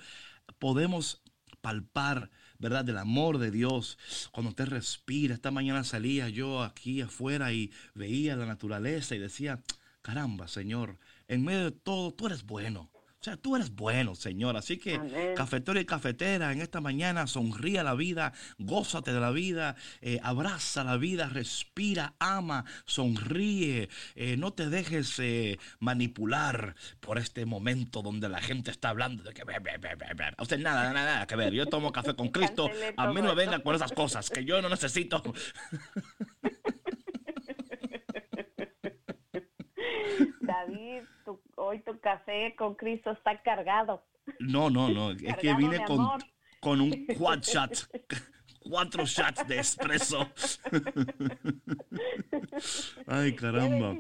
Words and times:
podemos 0.59 1.23
palpar, 1.61 2.31
¿verdad? 2.59 2.85
Del 2.85 2.99
amor 2.99 3.39
de 3.39 3.51
Dios. 3.51 3.99
Cuando 4.33 4.51
usted 4.51 4.67
respira, 4.67 5.35
esta 5.35 5.51
mañana 5.51 5.85
salía 5.85 6.29
yo 6.29 6.63
aquí 6.63 7.01
afuera 7.01 7.53
y 7.53 7.73
veía 7.95 8.37
la 8.37 8.47
naturaleza 8.47 9.15
y 9.15 9.19
decía, 9.19 9.63
caramba, 10.03 10.49
Señor, 10.49 10.99
en 11.29 11.45
medio 11.45 11.65
de 11.65 11.73
todo, 11.73 12.13
tú 12.13 12.27
eres 12.27 12.45
bueno. 12.45 12.91
O 13.25 13.31
sea, 13.33 13.39
tú 13.39 13.57
eres 13.57 13.75
bueno, 13.75 14.15
Señor. 14.15 14.55
Así 14.55 14.77
que, 14.77 15.01
cafetero 15.35 15.81
y 15.81 15.87
cafetera, 15.87 16.53
en 16.53 16.61
esta 16.61 16.83
mañana 16.83 17.27
sonríe 17.27 17.79
a 17.79 17.83
la 17.83 17.95
vida, 17.95 18.35
gózate 18.59 19.15
de 19.15 19.21
la 19.21 19.31
vida, 19.31 19.77
eh, 20.03 20.21
abraza 20.23 20.85
la 20.85 20.99
vida, 20.99 21.31
respira, 21.31 22.13
ama, 22.19 22.67
sonríe. 22.85 23.89
Eh, 24.15 24.37
no 24.37 24.53
te 24.53 24.69
dejes 24.69 25.19
eh, 25.21 25.59
manipular 25.79 26.75
por 27.01 27.17
este 27.17 27.47
momento 27.47 28.03
donde 28.03 28.29
la 28.29 28.43
gente 28.43 28.71
está 28.71 28.91
hablando 28.91 29.23
de 29.23 29.33
que... 29.33 29.43
O 30.37 30.45
sea, 30.45 30.59
nada, 30.59 30.93
nada, 30.93 31.07
nada 31.07 31.27
que 31.27 31.37
ver. 31.37 31.55
Yo 31.55 31.65
tomo 31.65 31.93
café 31.93 32.15
con 32.15 32.29
Cristo. 32.33 32.69
A 32.99 33.07
mí 33.11 33.23
no 33.23 33.29
me 33.29 33.35
vengan 33.35 33.63
con 33.63 33.75
esas 33.75 33.93
cosas 33.93 34.29
que 34.29 34.45
yo 34.45 34.61
no 34.61 34.69
necesito. 34.69 35.23
David, 40.43 41.05
hoy 41.67 41.81
tu 41.81 41.99
café 42.01 42.55
con 42.57 42.75
Cristo 42.75 43.11
está 43.13 43.41
cargado. 43.43 44.05
No, 44.39 44.71
no, 44.71 44.89
no. 44.89 45.11
Es 45.25 45.37
que 45.37 45.55
vine 45.55 45.85
con, 45.85 46.07
con 46.61 46.81
un 46.81 47.07
quad 47.19 47.41
shot 47.41 47.89
cuatro 48.65 49.05
shots 49.05 49.47
de 49.47 49.59
espresso. 49.59 50.29
Ay, 53.07 53.35
caramba. 53.35 53.97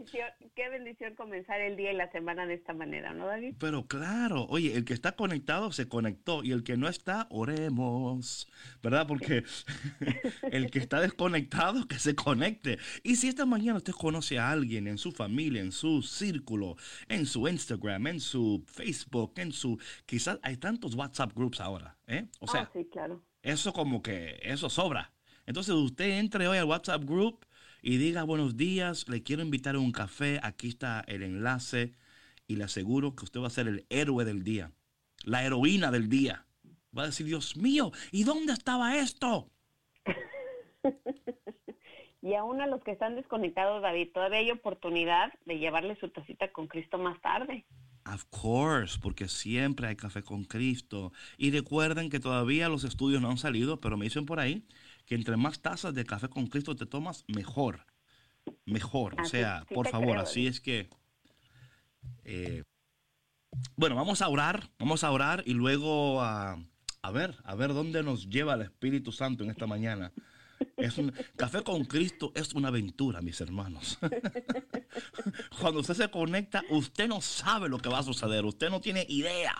Qué 0.54 0.68
bendición, 0.68 1.14
comenzar 1.16 1.60
el 1.60 1.76
día 1.76 1.92
y 1.92 1.96
la 1.96 2.10
semana 2.12 2.46
de 2.46 2.54
esta 2.54 2.72
manera, 2.72 3.12
¿no, 3.12 3.26
David? 3.26 3.56
Pero 3.58 3.86
claro, 3.86 4.46
oye, 4.48 4.76
el 4.76 4.84
que 4.84 4.94
está 4.94 5.12
conectado 5.12 5.72
se 5.72 5.88
conectó 5.88 6.44
y 6.44 6.52
el 6.52 6.62
que 6.62 6.76
no 6.76 6.88
está, 6.88 7.26
oremos, 7.30 8.48
¿verdad? 8.82 9.06
Porque 9.06 9.44
el 10.50 10.70
que 10.70 10.78
está 10.78 11.00
desconectado, 11.00 11.86
que 11.88 11.98
se 11.98 12.14
conecte. 12.14 12.78
Y 13.02 13.16
si 13.16 13.28
esta 13.28 13.46
mañana 13.46 13.78
usted 13.78 13.92
conoce 13.92 14.38
a 14.38 14.50
alguien 14.50 14.86
en 14.86 14.98
su 14.98 15.12
familia, 15.12 15.60
en 15.60 15.72
su 15.72 16.02
círculo, 16.02 16.76
en 17.08 17.26
su 17.26 17.48
Instagram, 17.48 18.06
en 18.06 18.20
su 18.20 18.64
Facebook, 18.66 19.32
en 19.36 19.52
su... 19.52 19.78
Quizás 20.06 20.38
hay 20.42 20.56
tantos 20.56 20.94
WhatsApp 20.94 21.32
groups 21.34 21.60
ahora, 21.60 21.96
¿eh? 22.06 22.26
O 22.38 22.46
sea, 22.46 22.62
ah, 22.62 22.70
sí, 22.72 22.86
claro 22.90 23.22
eso 23.44 23.74
como 23.74 24.02
que, 24.02 24.40
eso 24.42 24.70
sobra. 24.70 25.12
Entonces 25.46 25.74
usted 25.74 26.18
entre 26.18 26.48
hoy 26.48 26.56
al 26.56 26.64
WhatsApp 26.64 27.04
Group 27.04 27.46
y 27.82 27.98
diga 27.98 28.22
buenos 28.22 28.56
días, 28.56 29.06
le 29.08 29.22
quiero 29.22 29.42
invitar 29.42 29.74
a 29.74 29.78
un 29.78 29.92
café, 29.92 30.40
aquí 30.42 30.68
está 30.68 31.04
el 31.06 31.22
enlace 31.22 31.94
y 32.46 32.56
le 32.56 32.64
aseguro 32.64 33.14
que 33.14 33.24
usted 33.24 33.40
va 33.40 33.48
a 33.48 33.50
ser 33.50 33.68
el 33.68 33.86
héroe 33.90 34.24
del 34.24 34.42
día, 34.42 34.72
la 35.24 35.44
heroína 35.44 35.90
del 35.90 36.08
día. 36.08 36.46
Va 36.96 37.02
a 37.02 37.06
decir, 37.06 37.26
Dios 37.26 37.56
mío, 37.56 37.92
¿y 38.10 38.24
dónde 38.24 38.54
estaba 38.54 38.96
esto? 38.96 39.50
y 42.24 42.34
aún 42.36 42.62
a 42.62 42.66
los 42.66 42.82
que 42.82 42.90
están 42.90 43.16
desconectados, 43.16 43.82
David, 43.82 44.08
todavía 44.14 44.38
hay 44.38 44.50
oportunidad 44.50 45.30
de 45.44 45.58
llevarle 45.58 45.94
su 45.96 46.08
tacita 46.08 46.50
con 46.52 46.68
Cristo 46.68 46.96
más 46.96 47.20
tarde. 47.20 47.66
Of 48.10 48.24
course, 48.30 48.98
porque 48.98 49.28
siempre 49.28 49.88
hay 49.88 49.96
café 49.96 50.22
con 50.22 50.44
Cristo. 50.44 51.12
Y 51.36 51.50
recuerden 51.50 52.08
que 52.08 52.20
todavía 52.20 52.70
los 52.70 52.84
estudios 52.84 53.20
no 53.20 53.28
han 53.28 53.36
salido, 53.36 53.78
pero 53.78 53.98
me 53.98 54.06
dicen 54.06 54.24
por 54.24 54.40
ahí 54.40 54.66
que 55.04 55.16
entre 55.16 55.36
más 55.36 55.60
tazas 55.60 55.92
de 55.92 56.06
café 56.06 56.30
con 56.30 56.46
Cristo 56.46 56.74
te 56.74 56.86
tomas, 56.86 57.26
mejor. 57.28 57.84
Mejor. 58.64 59.20
o 59.20 59.26
sea, 59.26 59.66
por 59.74 59.88
favor, 59.88 60.16
así 60.16 60.46
es 60.46 60.62
que... 60.62 60.88
Eh, 62.24 62.64
bueno, 63.76 63.96
vamos 63.96 64.22
a 64.22 64.28
orar, 64.30 64.70
vamos 64.78 65.04
a 65.04 65.10
orar 65.10 65.42
y 65.44 65.52
luego 65.52 66.22
a, 66.22 66.56
a 67.02 67.10
ver, 67.10 67.36
a 67.44 67.54
ver 67.54 67.74
dónde 67.74 68.02
nos 68.02 68.30
lleva 68.30 68.54
el 68.54 68.62
Espíritu 68.62 69.12
Santo 69.12 69.44
en 69.44 69.50
esta 69.50 69.66
mañana. 69.66 70.10
Es 70.84 70.98
un, 70.98 71.12
café 71.36 71.62
con 71.62 71.84
Cristo 71.84 72.30
es 72.34 72.52
una 72.52 72.68
aventura, 72.68 73.22
mis 73.22 73.40
hermanos. 73.40 73.98
Cuando 75.60 75.80
usted 75.80 75.94
se 75.94 76.10
conecta, 76.10 76.62
usted 76.68 77.08
no 77.08 77.22
sabe 77.22 77.70
lo 77.70 77.78
que 77.78 77.88
va 77.88 78.00
a 78.00 78.02
suceder, 78.02 78.44
usted 78.44 78.68
no 78.68 78.82
tiene 78.82 79.06
idea. 79.08 79.54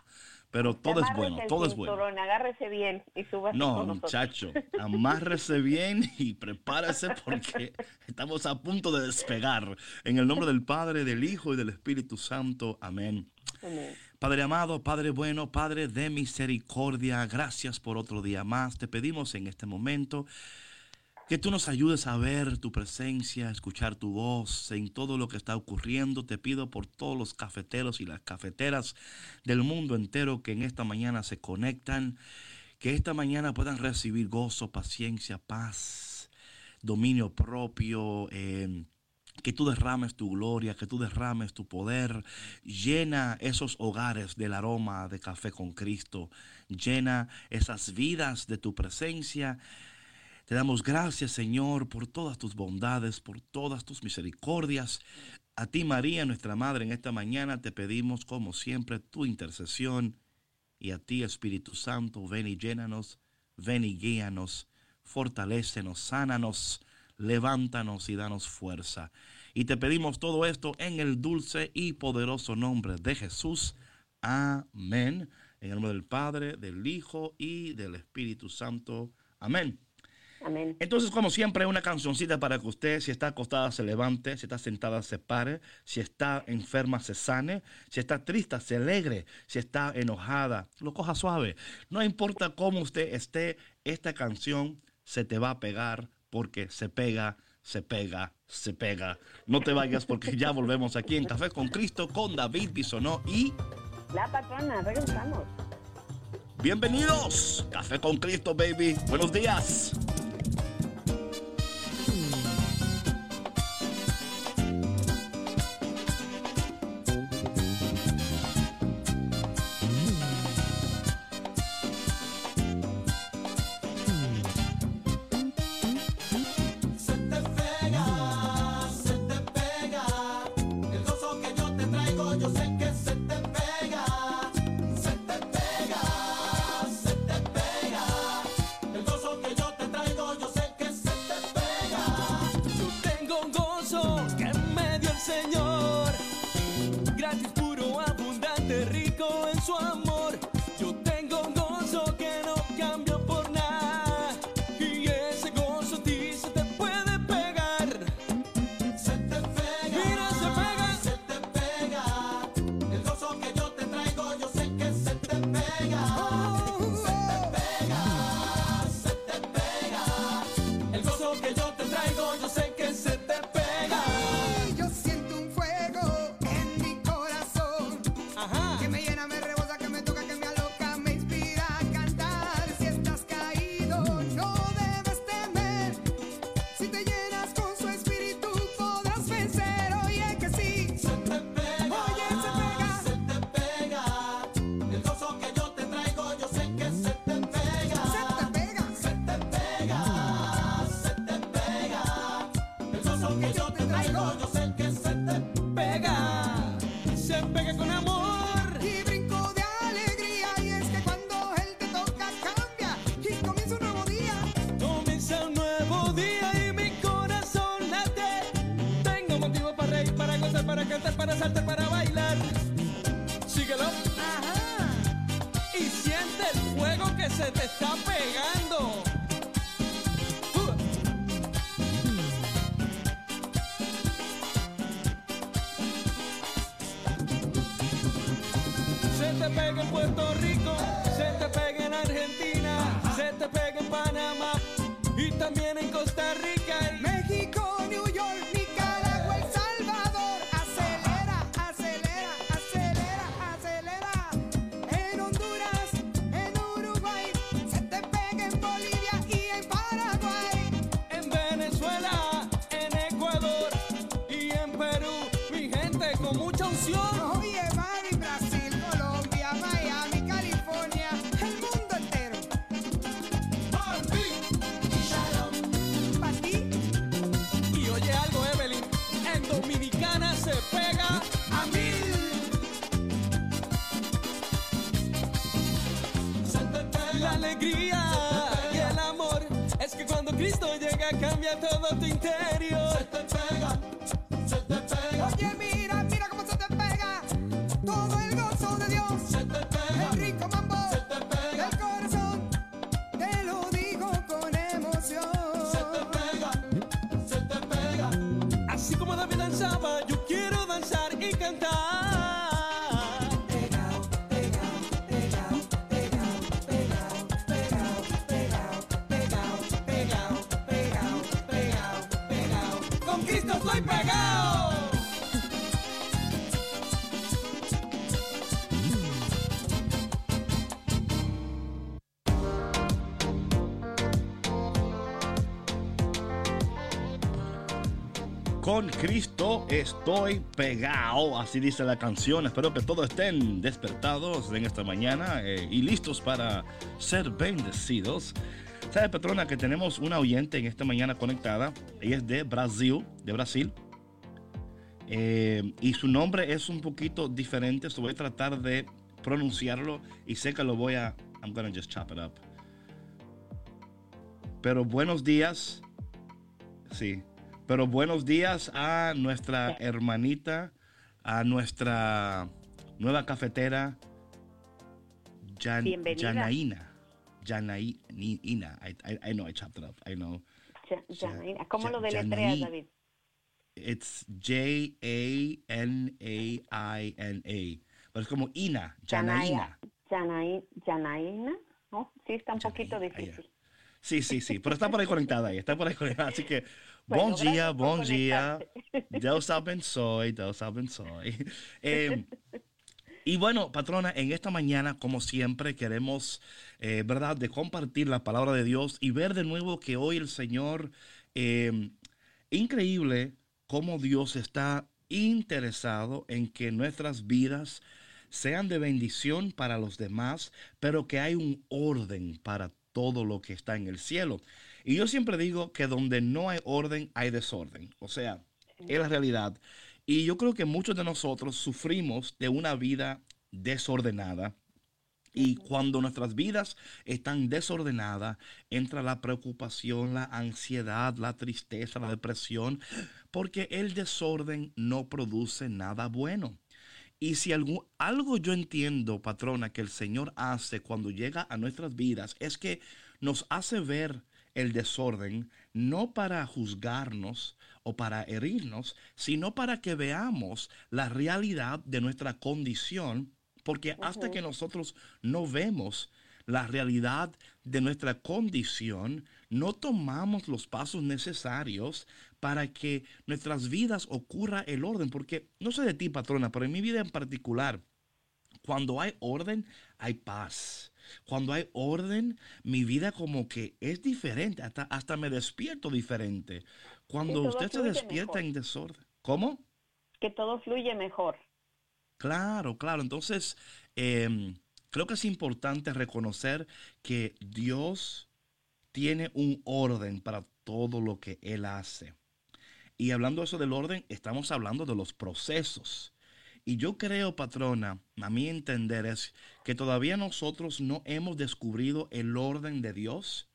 Pero 0.50 0.76
todo 0.76 1.00
es 1.00 1.06
bueno, 1.16 1.38
todo 1.48 1.66
es 1.66 1.74
bueno. 1.74 1.94
Agárrese 1.94 2.68
bien 2.68 3.02
y 3.16 3.24
No, 3.54 3.86
muchacho, 3.86 4.52
amárrese 4.78 5.60
bien 5.60 6.12
y 6.18 6.34
prepárese 6.34 7.08
porque 7.24 7.72
estamos 8.06 8.44
a 8.44 8.60
punto 8.60 8.92
de 8.92 9.06
despegar. 9.06 9.76
En 10.04 10.18
el 10.18 10.26
nombre 10.26 10.46
del 10.46 10.62
Padre, 10.62 11.04
del 11.04 11.24
Hijo 11.24 11.54
y 11.54 11.56
del 11.56 11.70
Espíritu 11.70 12.18
Santo. 12.18 12.78
Amén. 12.82 13.28
Amén. 13.62 13.96
Padre 14.18 14.42
amado, 14.42 14.82
Padre 14.82 15.10
bueno, 15.10 15.50
Padre 15.50 15.88
de 15.88 16.08
misericordia, 16.08 17.26
gracias 17.26 17.80
por 17.80 17.98
otro 17.98 18.22
día 18.22 18.44
más. 18.44 18.78
Te 18.78 18.86
pedimos 18.86 19.34
en 19.34 19.48
este 19.48 19.66
momento 19.66 20.26
Que 21.26 21.38
tú 21.38 21.50
nos 21.50 21.68
ayudes 21.68 22.06
a 22.06 22.18
ver 22.18 22.58
tu 22.58 22.70
presencia, 22.70 23.48
a 23.48 23.50
escuchar 23.50 23.96
tu 23.96 24.12
voz 24.12 24.70
en 24.72 24.90
todo 24.90 25.16
lo 25.16 25.26
que 25.26 25.38
está 25.38 25.56
ocurriendo. 25.56 26.26
Te 26.26 26.36
pido 26.36 26.70
por 26.70 26.86
todos 26.86 27.16
los 27.16 27.32
cafeteros 27.32 28.02
y 28.02 28.04
las 28.06 28.20
cafeteras 28.20 28.94
del 29.42 29.62
mundo 29.62 29.94
entero 29.94 30.42
que 30.42 30.52
en 30.52 30.62
esta 30.62 30.84
mañana 30.84 31.22
se 31.22 31.40
conectan, 31.40 32.18
que 32.78 32.92
esta 32.92 33.14
mañana 33.14 33.54
puedan 33.54 33.78
recibir 33.78 34.28
gozo, 34.28 34.70
paciencia, 34.70 35.38
paz, 35.38 36.30
dominio 36.82 37.32
propio. 37.32 38.28
Eh, 38.30 38.84
que 39.42 39.52
tú 39.52 39.68
derrames 39.68 40.14
tu 40.14 40.30
gloria, 40.30 40.74
que 40.74 40.86
tú 40.86 40.98
derrames 40.98 41.54
tu 41.54 41.66
poder. 41.66 42.22
Llena 42.62 43.36
esos 43.40 43.76
hogares 43.78 44.36
del 44.36 44.52
aroma 44.52 45.08
de 45.08 45.20
café 45.20 45.50
con 45.50 45.72
Cristo. 45.72 46.30
Llena 46.68 47.28
esas 47.50 47.94
vidas 47.94 48.46
de 48.46 48.58
tu 48.58 48.74
presencia. 48.74 49.58
Te 50.44 50.54
damos 50.54 50.82
gracias, 50.82 51.32
Señor, 51.32 51.88
por 51.88 52.06
todas 52.06 52.38
tus 52.38 52.54
bondades, 52.54 53.20
por 53.20 53.40
todas 53.40 53.84
tus 53.84 54.02
misericordias. 54.02 55.00
A 55.56 55.66
ti, 55.66 55.84
María, 55.84 56.26
nuestra 56.26 56.56
Madre, 56.56 56.84
en 56.84 56.92
esta 56.92 57.12
mañana 57.12 57.60
te 57.60 57.72
pedimos, 57.72 58.24
como 58.24 58.52
siempre, 58.52 58.98
tu 58.98 59.24
intercesión. 59.24 60.16
Y 60.78 60.90
a 60.90 60.98
ti, 60.98 61.22
Espíritu 61.22 61.74
Santo, 61.74 62.26
ven 62.28 62.46
y 62.46 62.56
llénanos, 62.56 63.18
ven 63.56 63.84
y 63.84 63.96
guíanos, 63.96 64.68
fortalécenos, 65.02 65.98
sánanos 66.00 66.80
levántanos 67.16 68.08
y 68.08 68.16
danos 68.16 68.48
fuerza. 68.48 69.12
Y 69.54 69.64
te 69.66 69.76
pedimos 69.76 70.18
todo 70.18 70.46
esto 70.46 70.72
en 70.78 71.00
el 71.00 71.20
dulce 71.20 71.70
y 71.74 71.94
poderoso 71.94 72.56
nombre 72.56 72.96
de 72.96 73.14
Jesús. 73.14 73.74
Amén. 74.20 75.30
En 75.60 75.70
el 75.70 75.74
nombre 75.76 75.92
del 75.92 76.04
Padre, 76.04 76.56
del 76.56 76.86
Hijo 76.86 77.34
y 77.38 77.74
del 77.74 77.94
Espíritu 77.94 78.48
Santo. 78.48 79.12
Amén. 79.38 79.78
Amén. 80.44 80.76
Entonces, 80.78 81.10
como 81.10 81.30
siempre, 81.30 81.64
una 81.64 81.80
cancioncita 81.80 82.38
para 82.38 82.58
que 82.58 82.66
usted, 82.66 83.00
si 83.00 83.10
está 83.10 83.28
acostada, 83.28 83.72
se 83.72 83.82
levante, 83.82 84.36
si 84.36 84.44
está 84.44 84.58
sentada, 84.58 85.02
se 85.02 85.18
pare, 85.18 85.60
si 85.84 86.00
está 86.00 86.44
enferma, 86.46 87.00
se 87.00 87.14
sane, 87.14 87.62
si 87.88 88.00
está 88.00 88.24
triste, 88.24 88.60
se 88.60 88.76
alegre, 88.76 89.24
si 89.46 89.58
está 89.58 89.92
enojada, 89.94 90.68
lo 90.80 90.92
coja 90.92 91.14
suave. 91.14 91.56
No 91.88 92.02
importa 92.02 92.50
cómo 92.50 92.80
usted 92.80 93.14
esté, 93.14 93.56
esta 93.84 94.12
canción 94.12 94.82
se 95.02 95.24
te 95.24 95.38
va 95.38 95.50
a 95.50 95.60
pegar 95.60 96.10
porque 96.28 96.68
se 96.68 96.88
pega, 96.88 97.38
se 97.62 97.80
pega, 97.80 98.32
se 98.46 98.74
pega. 98.74 99.18
No 99.46 99.60
te 99.60 99.72
vayas 99.72 100.04
porque 100.04 100.36
ya 100.36 100.50
volvemos 100.50 100.96
aquí 100.96 101.16
en 101.16 101.24
Café 101.24 101.48
con 101.48 101.68
Cristo 101.68 102.08
con 102.08 102.36
David 102.36 102.70
Bisonó 102.72 103.22
y... 103.26 103.52
La 104.12 104.28
patrona, 104.28 104.82
regresamos. 104.82 105.44
Bienvenidos, 106.62 107.66
Café 107.70 107.98
con 107.98 108.16
Cristo, 108.16 108.54
baby. 108.54 108.96
Buenos 109.08 109.32
días. 109.32 109.92
Estoy 339.80 340.40
pegado, 340.56 341.38
así 341.38 341.60
dice 341.60 341.84
la 341.84 341.98
canción. 341.98 342.46
Espero 342.46 342.72
que 342.72 342.80
todos 342.80 343.08
estén 343.08 343.60
despertados 343.60 344.52
en 344.52 344.64
esta 344.64 344.84
mañana 344.84 345.40
eh, 345.42 345.68
y 345.70 345.82
listos 345.82 346.20
para 346.20 346.64
ser 346.98 347.30
bendecidos. 347.30 348.34
¿Sabe, 348.90 349.08
Petrona, 349.08 349.46
que 349.46 349.56
tenemos 349.56 349.98
una 349.98 350.18
oyente 350.18 350.58
en 350.58 350.66
esta 350.66 350.84
mañana 350.84 351.16
conectada? 351.16 351.72
Ella 352.00 352.16
es 352.18 352.26
de 352.26 352.42
Brasil, 352.42 353.04
de 353.24 353.32
Brasil. 353.32 353.72
Eh, 355.08 355.74
y 355.80 355.94
su 355.94 356.08
nombre 356.08 356.52
es 356.52 356.68
un 356.68 356.80
poquito 356.80 357.28
diferente, 357.28 357.90
so 357.90 358.02
voy 358.02 358.12
a 358.12 358.14
tratar 358.14 358.60
de 358.60 358.86
pronunciarlo 359.22 360.00
y 360.26 360.36
sé 360.36 360.54
que 360.54 360.64
lo 360.64 360.76
voy 360.76 360.94
a... 360.94 361.14
I'm 361.42 361.52
gonna 361.52 361.70
just 361.74 361.90
chop 361.90 362.10
it 362.10 362.18
up. 362.18 362.32
Pero 364.62 364.84
buenos 364.84 365.24
días. 365.24 365.82
Sí. 366.90 367.22
Pero 367.66 367.86
buenos 367.86 368.24
días 368.24 368.70
a 368.74 369.14
nuestra 369.16 369.76
hermanita, 369.80 370.72
a 371.22 371.44
nuestra 371.44 372.48
nueva 372.98 373.24
cafetera, 373.24 373.96
Jan, 375.60 375.84
Bienvenida. 375.84 376.32
Janaína. 376.34 376.92
Janaína. 377.44 378.78
I, 378.82 378.90
I, 379.10 379.30
I 379.30 379.32
know 379.32 379.46
I 379.48 379.52
chopped 379.52 379.78
it 379.78 379.84
up. 379.84 379.96
I 380.06 380.14
know. 380.14 380.42
Janaína. 381.08 381.64
¿Cómo 381.68 381.88
lo 381.88 382.00
deletreas, 382.00 382.60
David? 382.60 382.84
It's 383.76 384.24
J 384.28 384.96
A 385.02 385.58
N 385.72 386.14
A 386.20 386.98
I 387.00 387.14
N 387.16 387.42
A. 387.44 387.80
Pero 388.12 388.22
es 388.22 388.28
como 388.28 388.50
Ina, 388.54 388.96
Janaína. 389.06 389.78
Janaí- 390.10 390.64
Janaína. 390.84 391.52
¿no? 391.90 392.12
Sí, 392.26 392.34
está 392.34 392.52
un 392.54 392.60
poquito 392.60 392.96
Janaína, 392.96 393.16
difícil. 393.18 393.50
Sí, 394.00 394.22
sí, 394.22 394.40
sí, 394.42 394.58
pero 394.58 394.74
está 394.74 394.90
por 394.90 395.00
ahí 395.00 395.06
conectada 395.06 395.48
ahí, 395.48 395.58
está 395.58 395.76
por 395.76 395.88
ahí 395.88 395.94
conectada. 395.94 396.28
Así 396.28 396.44
que, 396.44 396.64
Bueno, 397.06 397.36
gracias 397.36 397.74
por 397.74 397.76
bom 397.76 398.00
dia. 398.02 398.58
conectarte. 398.58 399.08
Deus 399.10 399.50
abençoe, 399.50 400.32
Deus 400.32 400.62
abençoe. 400.62 401.36
Eh, 401.82 402.24
y 403.24 403.36
bueno, 403.36 403.72
patrona, 403.72 404.12
en 404.14 404.32
esta 404.32 404.50
mañana, 404.50 404.98
como 404.98 405.20
siempre, 405.20 405.74
queremos, 405.76 406.40
eh, 406.78 407.02
¿verdad?, 407.06 407.36
de 407.36 407.48
compartir 407.48 408.08
la 408.08 408.24
palabra 408.24 408.52
de 408.52 408.64
Dios 408.64 408.98
y 409.00 409.10
ver 409.12 409.34
de 409.34 409.44
nuevo 409.44 409.80
que 409.80 409.96
hoy 409.96 410.16
el 410.18 410.28
Señor, 410.28 410.90
eh, 411.34 411.90
increíble 412.50 413.34
cómo 413.66 413.98
Dios 413.98 414.36
está 414.36 414.88
interesado 415.08 416.24
en 416.28 416.48
que 416.48 416.70
nuestras 416.72 417.26
vidas 417.26 417.82
sean 418.30 418.68
de 418.68 418.78
bendición 418.78 419.52
para 419.52 419.78
los 419.78 419.96
demás, 419.96 420.52
pero 420.80 421.06
que 421.06 421.20
hay 421.20 421.34
un 421.34 421.64
orden 421.68 422.38
para 422.42 422.72
todo 422.92 423.24
lo 423.24 423.40
que 423.40 423.52
está 423.52 423.76
en 423.76 423.88
el 423.88 423.98
cielo. 423.98 424.40
Y 424.84 424.96
yo 424.96 425.06
siempre 425.06 425.38
digo 425.38 425.72
que 425.72 425.86
donde 425.86 426.20
no 426.20 426.50
hay 426.50 426.60
orden, 426.64 427.10
hay 427.14 427.30
desorden. 427.30 427.94
O 427.98 428.08
sea, 428.08 428.44
es 428.86 428.98
la 428.98 429.08
realidad. 429.08 429.58
Y 430.04 430.24
yo 430.24 430.36
creo 430.36 430.52
que 430.52 430.66
muchos 430.66 430.94
de 430.94 431.04
nosotros 431.04 431.56
sufrimos 431.56 432.36
de 432.38 432.50
una 432.50 432.74
vida 432.74 433.22
desordenada. 433.50 434.54
Y 435.32 435.56
cuando 435.56 436.00
nuestras 436.00 436.34
vidas 436.34 436.76
están 437.06 437.48
desordenadas, 437.48 438.36
entra 438.70 439.02
la 439.02 439.20
preocupación, 439.20 440.14
la 440.14 440.24
ansiedad, 440.24 441.16
la 441.16 441.36
tristeza, 441.36 441.98
la 441.98 442.10
depresión, 442.10 442.80
porque 443.32 443.66
el 443.72 443.94
desorden 443.94 444.72
no 444.76 445.08
produce 445.08 445.68
nada 445.68 446.06
bueno. 446.06 446.56
Y 447.18 447.36
si 447.36 447.52
algún, 447.52 447.84
algo 447.98 448.36
yo 448.36 448.52
entiendo, 448.52 449.22
patrona, 449.22 449.72
que 449.72 449.80
el 449.80 449.88
Señor 449.88 450.32
hace 450.36 450.80
cuando 450.80 451.10
llega 451.10 451.46
a 451.48 451.56
nuestras 451.56 451.96
vidas, 451.96 452.36
es 452.38 452.58
que 452.58 452.80
nos 453.20 453.46
hace 453.48 453.80
ver 453.80 454.22
el 454.54 454.72
desorden 454.72 455.50
no 455.72 456.12
para 456.12 456.46
juzgarnos 456.46 457.56
o 457.82 457.96
para 457.96 458.22
herirnos, 458.22 458.96
sino 459.14 459.54
para 459.54 459.80
que 459.80 459.94
veamos 459.94 460.70
la 460.90 461.08
realidad 461.08 461.80
de 461.80 462.00
nuestra 462.00 462.38
condición, 462.38 463.32
porque 463.62 463.96
hasta 464.00 464.30
que 464.30 464.40
nosotros 464.40 464.94
no 465.22 465.46
vemos 465.46 466.10
la 466.46 466.66
realidad 466.66 467.34
de 467.64 467.80
nuestra 467.80 468.20
condición, 468.20 469.24
no 469.48 469.72
tomamos 469.72 470.48
los 470.48 470.66
pasos 470.66 471.02
necesarios 471.02 472.06
para 472.40 472.72
que 472.72 473.04
nuestras 473.26 473.68
vidas 473.68 474.06
ocurra 474.10 474.60
el 474.66 474.84
orden. 474.84 475.10
Porque 475.10 475.48
no 475.60 475.72
sé 475.72 475.82
de 475.82 475.94
ti, 475.94 476.08
patrona, 476.08 476.52
pero 476.52 476.66
en 476.66 476.72
mi 476.72 476.80
vida 476.80 477.00
en 477.00 477.10
particular, 477.10 477.80
cuando 478.62 479.00
hay 479.00 479.16
orden, 479.20 479.66
hay 479.98 480.14
paz. 480.14 480.92
Cuando 481.24 481.52
hay 481.52 481.68
orden, 481.72 482.38
mi 482.62 482.84
vida 482.84 483.12
como 483.12 483.48
que 483.48 483.76
es 483.80 484.02
diferente, 484.02 484.62
hasta, 484.62 484.82
hasta 484.84 485.16
me 485.16 485.30
despierto 485.30 485.90
diferente. 485.90 486.64
Cuando 487.06 487.42
usted 487.42 487.70
se 487.70 487.82
despierta 487.82 488.38
mejor. 488.38 488.42
en 488.42 488.52
desorden. 488.52 489.06
¿Cómo? 489.22 489.58
Que 490.20 490.30
todo 490.30 490.60
fluye 490.60 490.94
mejor. 490.94 491.36
Claro, 492.16 492.78
claro. 492.78 493.02
Entonces, 493.02 493.56
em, 493.96 494.54
creo 494.90 495.06
que 495.06 495.14
es 495.14 495.24
importante 495.24 495.92
reconocer 495.92 496.66
que 497.02 497.34
Dios 497.40 498.28
tiene 498.92 499.30
un 499.34 499.60
orden 499.64 500.20
para 500.20 500.44
todo 500.64 501.00
lo 501.00 501.20
que 501.20 501.38
Él 501.42 501.64
hace. 501.64 502.14
Y 502.96 503.10
hablando 503.10 503.42
eso 503.42 503.58
del 503.58 503.72
orden, 503.72 504.04
estamos 504.08 504.52
hablando 504.52 504.86
de 504.86 504.94
los 504.94 505.12
procesos. 505.12 506.13
Y 506.64 506.76
yo 506.76 506.96
creo, 506.96 507.36
patrona, 507.36 508.00
a 508.20 508.30
mi 508.30 508.48
entender 508.48 509.04
es 509.04 509.34
que 509.64 509.74
todavía 509.74 510.16
nosotros 510.16 510.80
no 510.80 511.02
hemos 511.04 511.36
descubrido 511.36 512.08
el 512.10 512.36
orden 512.36 512.80
de 512.80 512.92
Dios. 512.94 513.48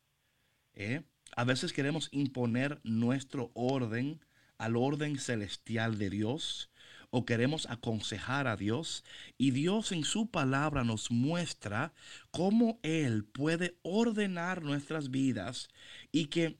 ¿eh? 0.73 1.03
A 1.35 1.43
veces 1.43 1.73
queremos 1.73 2.09
imponer 2.11 2.79
nuestro 2.83 3.51
orden 3.55 4.23
al 4.59 4.75
orden 4.75 5.17
celestial 5.17 5.97
de 5.97 6.09
Dios 6.11 6.69
o 7.09 7.25
queremos 7.25 7.67
aconsejar 7.69 8.47
a 8.47 8.55
Dios 8.55 9.03
y 9.37 9.51
Dios 9.51 9.91
en 9.91 10.03
su 10.03 10.29
palabra 10.29 10.83
nos 10.83 11.09
muestra 11.09 11.93
cómo 12.29 12.79
Él 12.83 13.25
puede 13.25 13.79
ordenar 13.81 14.61
nuestras 14.61 15.09
vidas 15.09 15.69
y 16.11 16.25
que 16.25 16.59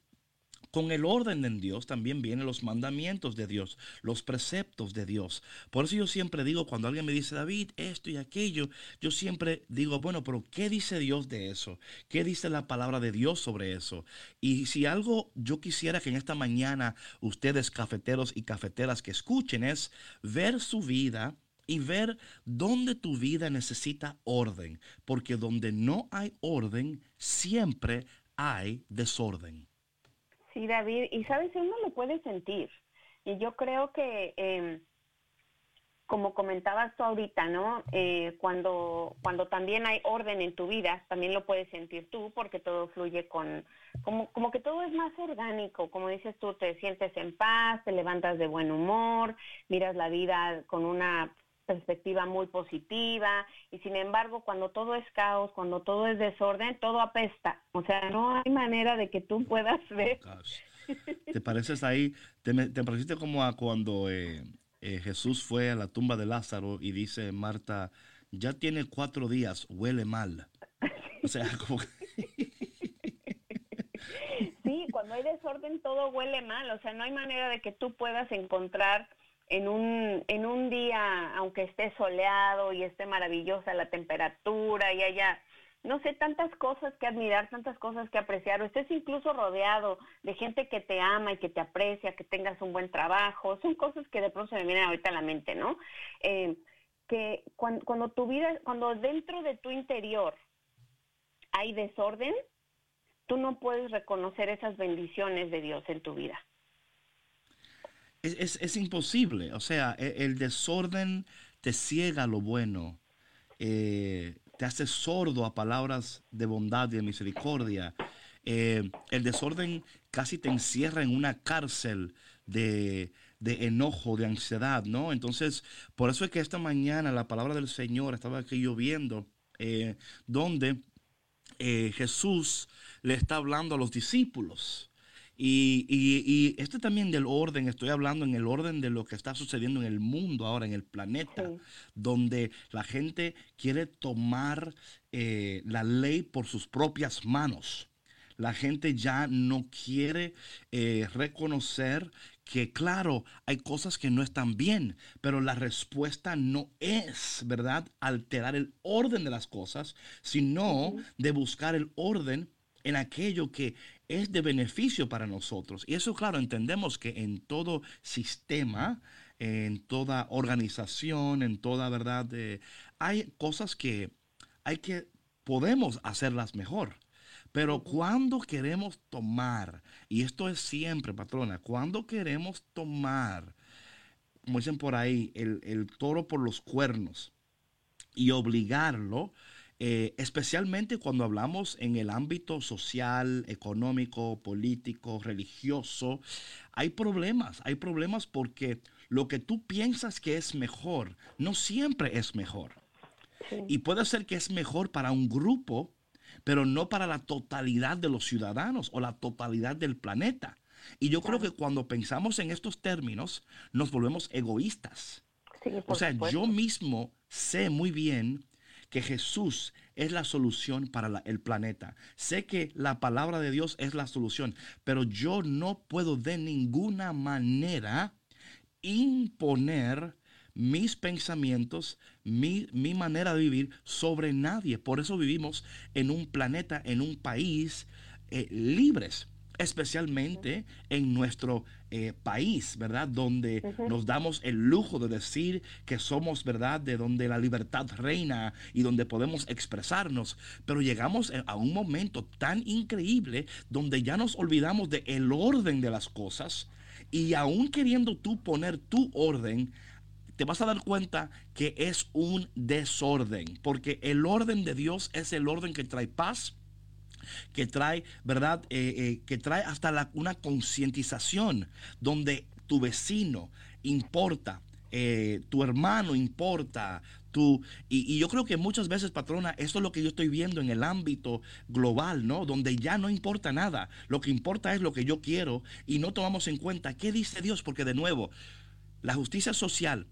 con 0.71 0.91
el 0.91 1.05
orden 1.05 1.45
en 1.45 1.60
Dios 1.60 1.88
también 1.88 2.21
vienen 2.21 2.45
los 2.45 2.63
mandamientos 2.63 3.36
de 3.36 3.47
Dios, 3.47 3.77
los 4.01 4.21
preceptos 4.21 4.93
de 4.93 5.05
Dios. 5.05 5.41
Por 5.71 5.86
eso 5.86 5.95
yo 5.95 6.08
siempre 6.08 6.43
digo, 6.43 6.65
cuando 6.67 6.88
alguien 6.88 7.05
me 7.05 7.12
dice, 7.12 7.36
David, 7.36 7.71
esto 7.77 8.10
y 8.10 8.17
aquello, 8.17 8.69
yo 9.01 9.12
siempre 9.12 9.65
digo, 9.67 9.99
bueno, 9.99 10.23
pero 10.23 10.43
¿qué 10.51 10.69
dice 10.69 10.99
Dios 10.99 11.27
de 11.27 11.49
eso? 11.49 11.79
¿Qué 12.08 12.23
dice 12.23 12.49
la 12.49 12.67
palabra 12.67 12.99
de 12.99 13.12
Dios 13.12 13.39
sobre 13.39 13.73
eso? 13.73 14.05
Y 14.41 14.67
si 14.67 14.86
algo 14.86 15.32
yo 15.36 15.60
quisiera 15.60 15.99
que 15.99 16.10
en 16.10 16.15
esta 16.15 16.36
mañana 16.36 16.95
ustedes, 17.21 17.71
cafeteros 17.71 18.34
y 18.36 18.43
cafeteras 18.43 19.01
que 19.01 19.12
escuchen, 19.12 19.63
es 19.63 19.91
ver 20.21 20.60
su 20.60 20.82
vida 20.82 21.36
y 21.65 21.79
ver 21.79 22.17
dónde 22.45 22.95
tu 22.95 23.17
vida 23.17 23.49
necesita 23.49 24.17
orden, 24.23 24.79
porque 25.05 25.38
donde 25.38 25.71
no 25.71 26.08
hay 26.12 26.34
orden, 26.41 27.03
siempre 27.17 28.08
hay 28.36 28.84
desorden. 28.89 29.68
Sí, 30.60 30.67
David, 30.67 31.08
y 31.12 31.24
sabes, 31.24 31.56
uno 31.56 31.74
lo 31.82 31.91
puede 31.91 32.19
sentir. 32.22 32.69
Y 33.24 33.38
yo 33.38 33.56
creo 33.56 33.93
que, 33.93 34.34
eh, 34.36 34.82
como 36.06 36.34
comentabas 36.34 36.93
tú 36.98 37.04
ahorita, 37.04 37.48
¿no? 37.48 37.82
Eh, 37.93 38.36
cuando, 38.41 39.15
cuando 39.24 39.48
también 39.48 39.88
hay 39.88 40.02
orden 40.04 40.41
en 40.41 40.54
tu 40.56 40.67
vida, 40.67 41.06
también 41.08 41.34
lo 41.34 41.45
puedes 41.45 41.69
sentir 41.69 42.10
tú, 42.10 42.34
porque 42.36 42.60
todo 42.60 42.89
fluye 42.89 43.30
con, 43.30 43.63
como, 44.04 44.34
como 44.34 44.52
que 44.52 44.60
todo 44.60 44.82
es 44.84 44.91
más 44.91 45.17
orgánico, 45.17 45.89
como 45.91 46.10
dices 46.10 46.38
tú, 46.39 46.54
te 46.56 46.78
sientes 46.82 47.15
en 47.15 47.38
paz, 47.38 47.82
te 47.86 47.93
levantas 47.93 48.38
de 48.38 48.48
buen 48.48 48.69
humor, 48.69 49.38
miras 49.69 49.95
la 49.95 50.10
vida 50.10 50.63
con 50.67 50.84
una 50.84 51.34
perspectiva 51.73 52.25
muy 52.25 52.47
positiva 52.47 53.45
y 53.69 53.77
sin 53.79 53.95
embargo 53.95 54.43
cuando 54.43 54.69
todo 54.71 54.95
es 54.95 55.05
caos, 55.13 55.51
cuando 55.53 55.82
todo 55.84 56.08
es 56.08 56.17
desorden, 56.17 56.79
todo 56.79 56.99
apesta. 56.99 57.62
O 57.73 57.84
sea, 57.84 58.10
no 58.10 58.41
hay 58.41 58.51
manera 58.51 58.97
de 58.97 59.12
que 59.12 59.21
tú 59.21 59.45
puedas 59.45 59.79
ver. 59.91 60.19
¿Te 61.32 61.39
pareces 61.41 61.84
ahí? 61.84 62.13
¿Te, 62.41 62.53
te 62.69 62.84
pareciste 62.84 63.15
como 63.15 63.43
a 63.43 63.55
cuando 63.55 64.10
eh, 64.10 64.41
eh, 64.82 64.99
Jesús 65.03 65.43
fue 65.43 65.69
a 65.69 65.75
la 65.75 65.88
tumba 65.88 66.17
de 66.17 66.25
Lázaro 66.25 66.79
y 66.82 66.91
dice 66.91 67.32
Marta, 67.32 67.91
ya 68.32 68.53
tiene 68.53 68.86
cuatro 68.89 69.27
días, 69.27 69.67
huele 69.69 70.05
mal? 70.05 70.47
O 71.23 71.27
sea, 71.27 71.45
como 71.67 71.77
que- 71.79 71.88
Sí, 74.63 74.88
cuando 74.91 75.13
hay 75.13 75.23
desorden 75.23 75.82
todo 75.82 76.10
huele 76.10 76.41
mal, 76.41 76.69
o 76.71 76.79
sea, 76.79 76.93
no 76.93 77.03
hay 77.03 77.12
manera 77.12 77.49
de 77.49 77.62
que 77.62 77.71
tú 77.71 77.93
puedas 77.95 78.32
encontrar 78.32 79.08
en 79.49 79.67
un, 79.67 80.23
en 80.27 80.45
un 80.45 80.69
día, 80.69 81.35
aunque 81.35 81.63
esté 81.63 81.93
soleado 81.97 82.71
y 82.71 82.83
esté 82.83 83.05
maravillosa 83.05 83.73
la 83.73 83.89
temperatura 83.89 84.93
y 84.93 85.01
haya 85.01 85.39
no 85.83 85.99
sé, 86.01 86.13
tantas 86.13 86.53
cosas 86.57 86.93
que 86.95 87.07
admirar, 87.07 87.49
tantas 87.49 87.77
cosas 87.79 88.09
que 88.09 88.17
apreciar, 88.17 88.62
o 88.62 88.65
estés 88.65 88.89
incluso 88.91 89.31
rodeado 89.31 89.97
de 90.23 90.33
gente 90.33 90.67
que 90.67 90.81
te 90.81 90.99
ama 90.99 91.33
y 91.33 91.38
que 91.38 91.49
te 91.49 91.62
aprecia, 91.62 92.15
que 92.15 92.25
tengas 92.25 92.62
un 92.62 92.73
buen 92.73 92.91
trabajo, 92.91 93.57
son 93.62 93.75
cosas 93.75 94.05
que 94.09 94.19
de 94.19 94.29
pronto 94.29 94.49
se 94.49 94.55
me 94.55 94.65
vienen 94.65 94.85
ahorita 94.85 95.09
a 95.09 95.13
la 95.13 95.21
mente, 95.21 95.55
¿no? 95.55 95.77
Eh, 96.21 96.57
que 97.07 97.43
cuando, 97.55 97.85
cuando 97.85 98.09
tu 98.09 98.27
vida, 98.27 98.59
cuando 98.63 98.93
dentro 98.95 99.41
de 99.41 99.55
tu 99.57 99.71
interior 99.71 100.35
hay 101.53 101.73
desorden, 101.73 102.35
tú 103.25 103.38
no 103.38 103.59
puedes 103.59 103.89
reconocer 103.89 104.49
esas 104.49 104.75
bendiciones 104.75 105.49
de 105.49 105.62
Dios 105.62 105.83
en 105.88 106.01
tu 106.01 106.13
vida. 106.13 106.38
Es, 108.21 108.36
es- 108.39 108.60
es 108.62 108.75
imposible, 108.77 109.53
o 109.53 109.60
sea, 109.60 109.95
e- 109.97 110.15
el, 110.25 110.38
desorden 110.38 111.25
te 111.62 111.71
ciega 111.73 112.27
lo 112.27 112.41
bueno, 112.41 112.99
eh, 113.60 114.38
te 114.58 114.65
hace 114.65 114.88
sordo 114.88 115.45
a 115.45 115.55
palabras 115.55 116.23
de 116.32 116.45
bondad 116.45 116.91
y 116.91 116.97
de 116.97 117.01
misericordia. 117.03 117.95
Eh, 118.45 118.91
el 119.12 119.23
desorden 119.23 119.84
casi 120.12 120.38
te 120.38 120.49
encierra 120.49 121.03
en 121.03 121.15
una 121.15 121.36
cárcel 121.43 122.13
de, 122.45 123.13
de 123.39 123.67
enojo, 123.67 124.17
de 124.17 124.25
ansiedad, 124.25 124.84
¿no? 124.86 125.13
Entonces, 125.13 125.63
por 125.95 126.10
eso 126.10 126.25
es 126.25 126.32
que 126.32 126.39
esta 126.41 126.58
mañana 126.58 127.12
la 127.12 127.27
palabra 127.27 127.53
del 127.55 127.67
Señor 127.69 128.13
estaba 128.15 128.39
aquí 128.39 128.58
lloviendo, 128.58 129.27
eh, 129.60 129.97
donde 130.27 130.82
Jesús 131.60 132.69
le 133.01 133.13
está 133.15 133.36
hablando 133.38 133.75
a 133.75 133.77
los 133.77 133.91
discípulos. 133.91 134.88
Y, 135.41 135.86
y- 135.88 136.23
y 136.58 136.62
este 136.62 136.80
también 136.80 137.12
del 137.12 137.25
orden, 137.25 137.69
estoy 137.69 137.88
hablando 137.89 138.25
en 138.25 138.36
el 138.36 138.45
orden 138.45 138.82
de 138.82 138.89
lo 138.89 139.06
que 139.06 139.15
está 139.15 139.34
sucediendo 139.36 139.80
en 139.80 139.88
el 139.88 140.02
mundo 140.02 140.45
ahora, 140.45 140.65
en 140.65 140.73
el 140.73 140.84
planeta, 140.84 141.47
Sí. 141.47 141.63
donde 141.95 142.52
la 142.71 142.84
gente 142.84 143.36
quiere 143.56 143.86
tomar 143.86 144.75
eh, 145.13 145.62
la 145.65 145.84
ley 145.84 146.23
por 146.23 146.45
sus 146.45 146.67
propias 146.67 147.25
manos. 147.25 147.88
La 148.36 148.54
gente 148.54 148.95
ya 148.95 149.28
no 149.28 149.67
quiere 149.86 150.34
eh, 150.71 151.08
reconocer 151.13 152.12
que, 152.43 152.71
claro, 152.73 153.23
hay 153.45 153.58
cosas 153.58 153.97
que 153.97 154.12
no 154.12 154.21
están 154.23 154.56
bien, 154.58 154.97
pero 155.21 155.39
la 155.39 155.56
respuesta 155.56 156.36
no 156.36 156.69
es, 156.82 157.43
¿verdad?, 157.45 157.88
alterar 158.02 158.56
el 158.58 158.73
orden 158.82 159.23
de 159.23 159.30
las 159.30 159.47
cosas, 159.47 159.95
sino 160.21 160.95
de 161.17 161.32
buscar 161.32 161.75
el 161.75 161.91
orden 161.95 162.49
en 162.84 162.95
aquello 162.95 163.52
que 163.52 163.75
es 164.10 164.32
de 164.32 164.41
beneficio 164.41 165.08
para 165.08 165.28
nosotros. 165.28 165.86
Y 165.88 165.93
eso, 165.93 166.13
claro, 166.13 166.39
entendemos 166.39 166.98
que 166.98 167.24
en 167.24 167.39
todo 167.39 167.84
sistema, 168.02 169.02
en 169.38 169.80
toda 169.80 170.28
organización, 170.32 171.43
en 171.43 171.60
toda 171.60 171.88
verdad, 171.89 172.28
eh, 172.34 172.60
hay 172.98 173.32
cosas 173.38 173.76
que 173.76 174.10
hay 174.63 174.80
que, 174.80 175.08
podemos 175.43 176.00
hacerlas 176.04 176.56
mejor. 176.56 176.95
Pero 177.52 177.84
cuando 177.84 178.39
queremos 178.39 179.00
tomar, 179.10 179.82
y 180.08 180.24
esto 180.24 180.50
es 180.50 180.60
siempre, 180.60 181.13
patrona, 181.13 181.60
cuando 181.60 182.06
queremos 182.06 182.63
tomar, 182.74 183.56
como 184.43 184.60
dicen 184.60 184.78
por 184.78 184.95
ahí, 184.95 185.32
el, 185.36 185.60
el 185.63 185.88
toro 185.88 186.28
por 186.28 186.39
los 186.39 186.62
cuernos 186.62 187.32
y 188.13 188.32
obligarlo, 188.32 189.34
eh, 189.79 190.13
especialmente 190.17 190.97
cuando 190.97 191.23
hablamos 191.23 191.77
en 191.79 191.95
el 191.95 192.09
ámbito 192.09 192.59
social, 192.59 193.45
económico, 193.47 194.41
político, 194.43 195.19
religioso, 195.23 196.19
hay 196.73 196.89
problemas, 196.89 197.61
hay 197.63 197.75
problemas 197.75 198.27
porque 198.27 198.81
lo 199.07 199.27
que 199.29 199.39
tú 199.39 199.65
piensas 199.65 200.19
que 200.19 200.35
es 200.35 200.53
mejor, 200.53 201.15
no 201.37 201.53
siempre 201.55 202.17
es 202.17 202.35
mejor. 202.35 202.73
Y 203.67 203.79
puede 203.79 204.03
ser 204.05 204.25
que 204.25 204.35
es 204.35 204.51
mejor 204.51 204.91
para 204.91 205.11
un 205.11 205.29
grupo, 205.29 205.93
pero 206.43 206.65
no 206.65 206.89
para 206.89 207.07
la 207.07 207.19
totalidad 207.19 207.97
de 207.97 208.09
los 208.09 208.25
ciudadanos 208.25 208.89
o 208.91 208.99
la 208.99 209.13
totalidad 209.13 209.75
del 209.77 209.95
planeta. 209.95 210.57
Y 210.99 211.09
yo 211.09 211.21
creo 211.21 211.39
que 211.39 211.51
cuando 211.51 211.87
pensamos 211.87 212.37
en 212.39 212.51
estos 212.51 212.81
términos, 212.81 213.43
nos 213.71 213.91
volvemos 213.91 214.29
egoístas. 214.33 215.23
Sí, 215.63 215.71
O 215.87 215.95
sea, 215.95 216.11
supuesto. 216.11 216.27
yo 216.27 216.47
mismo 216.47 217.13
sé 217.27 217.69
muy 217.69 217.91
bien 217.91 218.45
que 218.89 219.02
Jesús 219.02 219.73
es 219.95 220.12
la 220.12 220.23
solución 220.23 220.88
para 220.88 221.21
el 221.25 221.39
planeta. 221.39 221.95
Sé 222.15 222.45
que 222.45 222.71
la 222.73 222.99
palabra 222.99 223.39
de 223.39 223.52
Dios 223.52 223.75
es 223.80 223.93
la 223.93 224.08
solución, 224.08 224.56
pero 224.84 225.04
yo 225.04 225.43
no 225.43 225.84
puedo 225.88 226.17
de 226.17 226.38
ninguna 226.38 227.13
manera 227.13 228.13
imponer 228.82 230.15
mis 230.54 230.95
pensamientos, 230.95 231.99
mi, 232.23 232.67
mi 232.73 232.93
manera 232.93 233.34
de 233.34 233.41
vivir 233.41 233.69
sobre 233.84 234.34
nadie. 234.34 234.78
Por 234.78 234.99
eso 234.99 235.17
vivimos 235.17 235.63
en 235.93 236.10
un 236.10 236.28
planeta, 236.28 236.82
en 236.84 237.02
un 237.02 237.15
país 237.15 237.88
eh, 238.30 238.47
libres, 238.52 239.28
especialmente 239.60 240.65
en 240.89 241.13
nuestro 241.13 241.63
eh, 241.91 242.13
país, 242.24 242.78
¿verdad? 242.78 243.08
Donde 243.08 243.62
nos 243.88 244.06
damos 244.06 244.41
el 244.43 244.56
lujo 244.56 244.98
de 244.98 245.08
decir 245.08 245.62
que 245.86 246.00
somos, 246.00 246.43
¿verdad? 246.43 246.82
De 246.82 246.98
donde 246.98 247.28
la 247.28 247.38
libertad 247.38 247.88
reina 247.98 248.54
y 248.74 248.82
donde 248.82 249.06
podemos 249.06 249.45
expresarnos. 249.48 250.38
Pero 250.65 250.82
llegamos 250.82 251.32
a 251.45 251.56
un 251.56 251.74
momento 251.74 252.24
tan 252.24 252.67
increíble 252.67 253.45
donde 253.69 254.02
ya 254.02 254.17
nos 254.17 254.36
olvidamos 254.36 254.89
del 254.89 255.04
el 255.06 255.32
orden 255.32 255.82
de 255.82 255.91
las 255.91 256.10
cosas 256.10 256.67
y 257.12 257.34
aún 257.34 257.69
queriendo 257.69 258.15
tú 258.15 258.41
poner 258.41 258.78
tu 258.78 259.10
orden, 259.13 259.72
te 260.36 260.45
vas 260.45 260.62
a 260.62 260.65
dar 260.65 260.80
cuenta 260.80 261.30
que 261.54 261.74
es 261.78 262.08
un 262.13 262.48
desorden, 262.56 263.60
porque 263.62 264.00
el 264.02 264.26
orden 264.26 264.63
de 264.63 264.74
Dios 264.74 265.10
es 265.13 265.34
el 265.34 265.48
orden 265.48 265.74
que 265.74 265.84
trae 265.84 266.08
paz, 266.08 266.56
que 267.53 267.67
trae, 267.67 268.03
¿verdad? 268.23 268.63
Eh, 268.69 268.93
eh, 268.97 269.21
que 269.25 269.37
trae 269.37 269.63
hasta 269.63 270.09
una 270.13 270.35
concientización 270.35 271.67
donde 271.99 272.45
tu 272.67 272.79
vecino 272.79 273.49
importa, 273.83 274.61
eh, 274.91 275.41
tu 275.49 275.63
hermano 275.63 276.15
importa, 276.15 277.01
y, 277.89 278.13
y 278.13 278.19
yo 278.19 278.27
creo 278.27 278.43
que 278.43 278.57
muchas 278.57 278.87
veces, 278.87 279.11
patrona, 279.11 279.51
eso 279.57 279.79
es 279.79 279.83
lo 279.83 279.91
que 279.91 280.01
yo 280.01 280.09
estoy 280.09 280.29
viendo 280.29 280.61
en 280.61 280.69
el 280.69 280.83
ámbito 280.83 281.41
global, 281.67 282.25
¿no? 282.25 282.45
Donde 282.45 282.75
ya 282.75 282.97
no 282.97 283.09
importa 283.09 283.51
nada, 283.51 283.89
lo 284.07 284.19
que 284.19 284.31
importa 284.31 284.73
es 284.73 284.81
lo 284.81 284.93
que 284.93 285.05
yo 285.05 285.21
quiero 285.21 285.63
y 285.85 285.99
no 285.99 286.11
tomamos 286.11 286.47
en 286.47 286.57
cuenta 286.57 286.95
qué 286.95 287.11
dice 287.11 287.41
Dios, 287.41 287.61
porque 287.61 287.85
de 287.85 287.93
nuevo, 287.93 288.31
la 289.01 289.13
justicia 289.13 289.53
social, 289.53 290.07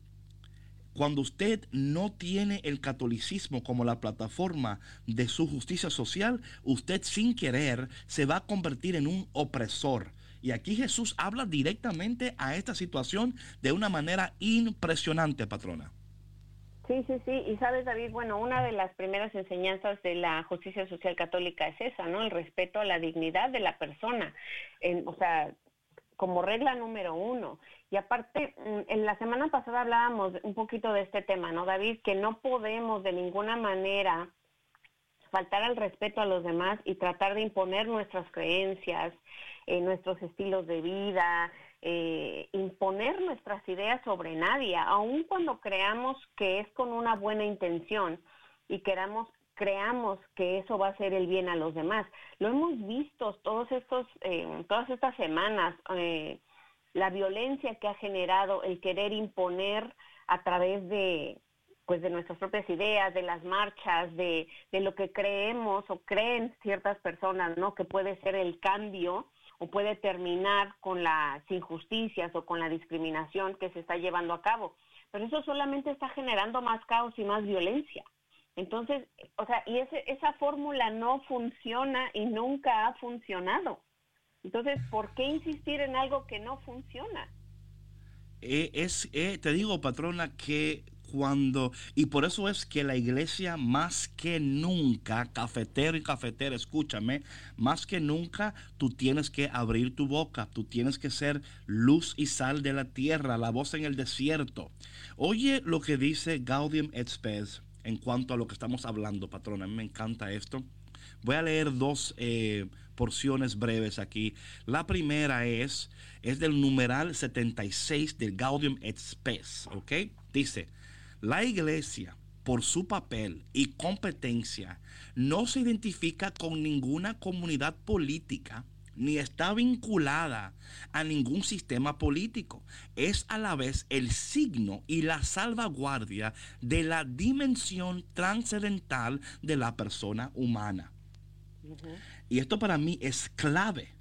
cuando 0.97 1.21
usted 1.21 1.65
no 1.71 2.11
tiene 2.11 2.59
el 2.63 2.81
catolicismo 2.81 3.63
como 3.63 3.85
la 3.85 3.99
plataforma 3.99 4.79
de 5.05 5.27
su 5.27 5.47
justicia 5.47 5.91
social, 5.91 6.41
usted 6.63 7.03
sin 7.03 7.35
querer 7.35 7.87
se 8.07 8.25
va 8.25 8.37
a 8.37 8.45
convertir 8.45 8.95
en 8.95 9.05
un 9.05 9.27
opresor. 9.31 10.07
Y 10.41 10.51
aquí 10.51 10.75
Jesús 10.75 11.13
habla 11.19 11.45
directamente 11.45 12.33
a 12.39 12.55
esta 12.55 12.73
situación 12.73 13.35
de 13.61 13.71
una 13.71 13.89
manera 13.89 14.33
impresionante, 14.39 15.45
patrona. 15.45 15.91
Sí, 16.87 17.03
sí, 17.05 17.13
sí. 17.25 17.31
Y 17.31 17.57
sabes, 17.57 17.85
David, 17.85 18.11
bueno, 18.11 18.39
una 18.39 18.63
de 18.63 18.71
las 18.71 18.93
primeras 18.95 19.33
enseñanzas 19.35 20.01
de 20.01 20.15
la 20.15 20.43
justicia 20.43 20.87
social 20.87 21.15
católica 21.15 21.67
es 21.67 21.79
esa, 21.79 22.07
¿no? 22.07 22.23
El 22.23 22.31
respeto 22.31 22.79
a 22.79 22.85
la 22.85 22.97
dignidad 22.97 23.49
de 23.49 23.59
la 23.59 23.77
persona. 23.77 24.33
O 25.05 25.13
sea, 25.15 25.51
como 26.17 26.41
regla 26.41 26.75
número 26.75 27.13
uno. 27.13 27.59
Y 27.89 27.95
aparte, 27.95 28.55
mm, 28.57 28.91
en 28.91 29.05
la 29.05 29.17
semana 29.19 29.47
pasada 29.47 29.81
hablábamos 29.81 30.33
un 30.43 30.53
poquito 30.53 30.91
de 30.91 31.01
este 31.01 31.21
tema, 31.21 31.51
¿no, 31.51 31.65
David? 31.65 32.01
Que 32.03 32.15
no 32.15 32.39
podemos 32.39 33.03
de 33.03 33.13
ninguna 33.13 33.55
manera 33.55 34.29
faltar 35.31 35.63
al 35.63 35.75
respeto 35.75 36.19
a 36.19 36.25
los 36.25 36.43
demás 36.43 36.79
y 36.83 36.95
tratar 36.95 37.35
de 37.35 37.41
imponer 37.41 37.87
nuestras 37.87 38.29
creencias, 38.31 39.13
eh, 39.67 39.79
nuestros 39.81 40.21
estilos 40.21 40.65
de 40.67 40.81
vida, 40.81 41.51
eh, 41.81 42.49
imponer 42.53 43.21
nuestras 43.21 43.67
ideas 43.69 44.01
sobre 44.03 44.35
nadie, 44.35 44.75
aun 44.75 45.23
cuando 45.23 45.59
creamos 45.59 46.17
que 46.35 46.59
es 46.59 46.67
con 46.69 46.91
una 46.91 47.15
buena 47.15 47.45
intención 47.45 48.19
y 48.67 48.79
queramos 48.79 49.29
creamos 49.57 50.19
que 50.35 50.59
eso 50.59 50.77
va 50.77 50.87
a 50.87 50.91
hacer 50.91 51.13
el 51.13 51.27
bien 51.27 51.49
a 51.49 51.55
los 51.57 51.73
demás. 51.73 52.07
Lo 52.39 52.47
hemos 52.47 52.77
visto 52.87 53.33
todos 53.43 53.69
estos, 53.71 54.07
eh, 54.21 54.63
todas 54.69 54.89
estas 54.89 55.15
semanas, 55.17 55.75
eh, 55.95 56.39
la 56.93 57.09
violencia 57.09 57.75
que 57.75 57.87
ha 57.87 57.95
generado 57.95 58.63
el 58.63 58.79
querer 58.79 59.11
imponer 59.11 59.93
a 60.27 60.43
través 60.43 60.87
de 60.87 61.41
pues 61.85 62.01
de 62.01 62.09
nuestras 62.09 62.37
propias 62.37 62.69
ideas, 62.69 63.13
de 63.13 63.21
las 63.21 63.45
marchas, 63.45 64.13
de, 64.17 64.49
de 64.73 64.81
lo 64.81 64.93
que 64.93 65.13
creemos 65.13 65.85
o 65.87 65.99
creen 65.99 66.53
ciertas 66.61 66.99
personas, 66.99 67.57
¿no? 67.57 67.75
Que 67.75 67.85
puede 67.85 68.19
ser 68.19 68.35
el 68.35 68.59
cambio 68.59 69.27
o 69.57 69.67
puede 69.67 69.95
terminar 69.95 70.75
con 70.81 71.01
las 71.01 71.49
injusticias 71.49 72.35
o 72.35 72.45
con 72.45 72.59
la 72.59 72.67
discriminación 72.67 73.55
que 73.55 73.69
se 73.69 73.79
está 73.79 73.95
llevando 73.95 74.33
a 74.33 74.41
cabo. 74.41 74.75
Pero 75.11 75.25
eso 75.25 75.41
solamente 75.43 75.89
está 75.89 76.09
generando 76.09 76.61
más 76.61 76.83
caos 76.87 77.13
y 77.17 77.23
más 77.23 77.43
violencia. 77.43 78.03
Entonces, 78.57 79.07
o 79.37 79.45
sea, 79.45 79.61
y 79.67 79.77
ese, 79.77 80.03
esa 80.07 80.33
fórmula 80.33 80.89
no 80.89 81.21
funciona 81.27 82.09
y 82.15 82.25
nunca 82.25 82.87
ha 82.87 82.95
funcionado. 82.95 83.79
Entonces, 84.43 84.79
¿por 84.89 85.13
qué 85.13 85.25
insistir 85.25 85.79
en 85.79 85.95
algo 85.95 86.25
que 86.25 86.39
no 86.39 86.57
funciona? 86.61 87.29
Eh, 88.41 88.71
es, 88.73 89.09
eh, 89.13 89.37
te 89.37 89.53
digo, 89.53 89.79
patrona, 89.79 90.35
que 90.35 90.83
cuando, 91.11 91.71
y 91.93 92.07
por 92.07 92.25
eso 92.25 92.49
es 92.49 92.65
que 92.65 92.83
la 92.83 92.95
iglesia 92.95 93.57
más 93.57 94.07
que 94.07 94.39
nunca, 94.39 95.31
cafetero 95.31 95.95
y 95.95 96.01
cafetera, 96.01 96.55
escúchame, 96.55 97.21
más 97.57 97.85
que 97.85 97.99
nunca 97.99 98.55
tú 98.77 98.89
tienes 98.89 99.29
que 99.29 99.51
abrir 99.53 99.95
tu 99.95 100.07
boca, 100.07 100.47
tú 100.51 100.63
tienes 100.63 100.97
que 100.97 101.11
ser 101.11 101.43
luz 101.67 102.15
y 102.17 102.25
sal 102.25 102.63
de 102.63 102.73
la 102.73 102.85
tierra, 102.85 103.37
la 103.37 103.51
voz 103.51 103.75
en 103.75 103.85
el 103.85 103.95
desierto. 103.95 104.71
Oye 105.15 105.61
lo 105.63 105.79
que 105.79 105.97
dice 105.97 106.39
Gaudium 106.39 106.89
et 106.93 107.07
Spes 107.07 107.61
en 107.87 107.95
cuanto 107.95 108.33
a 108.33 108.37
lo 108.37 108.47
que 108.47 108.53
estamos 108.53 108.85
hablando, 108.85 109.29
patrona, 109.29 109.63
a 109.63 109.67
mí 109.69 109.73
me 109.73 109.83
encanta 109.83 110.33
esto. 110.33 110.61
Voy 111.23 111.37
a 111.37 111.41
leer 111.41 111.73
dos 111.73 112.13
eh, 112.17 112.65
porciones 112.95 113.57
breves 113.57 113.97
aquí. 113.97 114.35
La 114.65 114.85
primera 114.85 115.47
es, 115.47 115.89
es 116.21 116.37
del 116.39 116.59
numeral 116.59 117.15
76 117.15 118.17
del 118.17 118.35
Gaudium 118.35 118.77
et 118.81 118.97
Spes, 118.97 119.69
¿ok? 119.71 119.93
Dice, 120.33 120.67
la 121.21 121.45
iglesia, 121.45 122.17
por 122.43 122.61
su 122.61 122.87
papel 122.87 123.45
y 123.53 123.67
competencia, 123.67 124.81
no 125.15 125.47
se 125.47 125.61
identifica 125.61 126.31
con 126.31 126.61
ninguna 126.61 127.17
comunidad 127.17 127.73
política 127.85 128.65
ni 128.97 129.17
está 129.19 129.53
vinculada 129.53 130.53
a 130.91 131.03
ningún 131.03 131.43
sistema 131.43 131.97
político. 131.97 132.63
Es 132.95 133.25
a 133.29 133.37
la 133.37 133.55
vez 133.55 133.85
el 133.89 134.11
signo 134.11 134.83
y 134.87 135.03
la 135.03 135.23
salvaguardia 135.23 136.33
de 136.61 136.83
la 136.83 137.05
dimensión 137.05 138.03
trascendental 138.13 139.21
de 139.41 139.55
la 139.55 139.75
persona 139.75 140.31
humana. 140.33 140.91
Y 142.29 142.39
esto 142.39 142.59
para 142.59 142.77
mí 142.77 142.97
es 143.01 143.29
clave, 143.35 143.93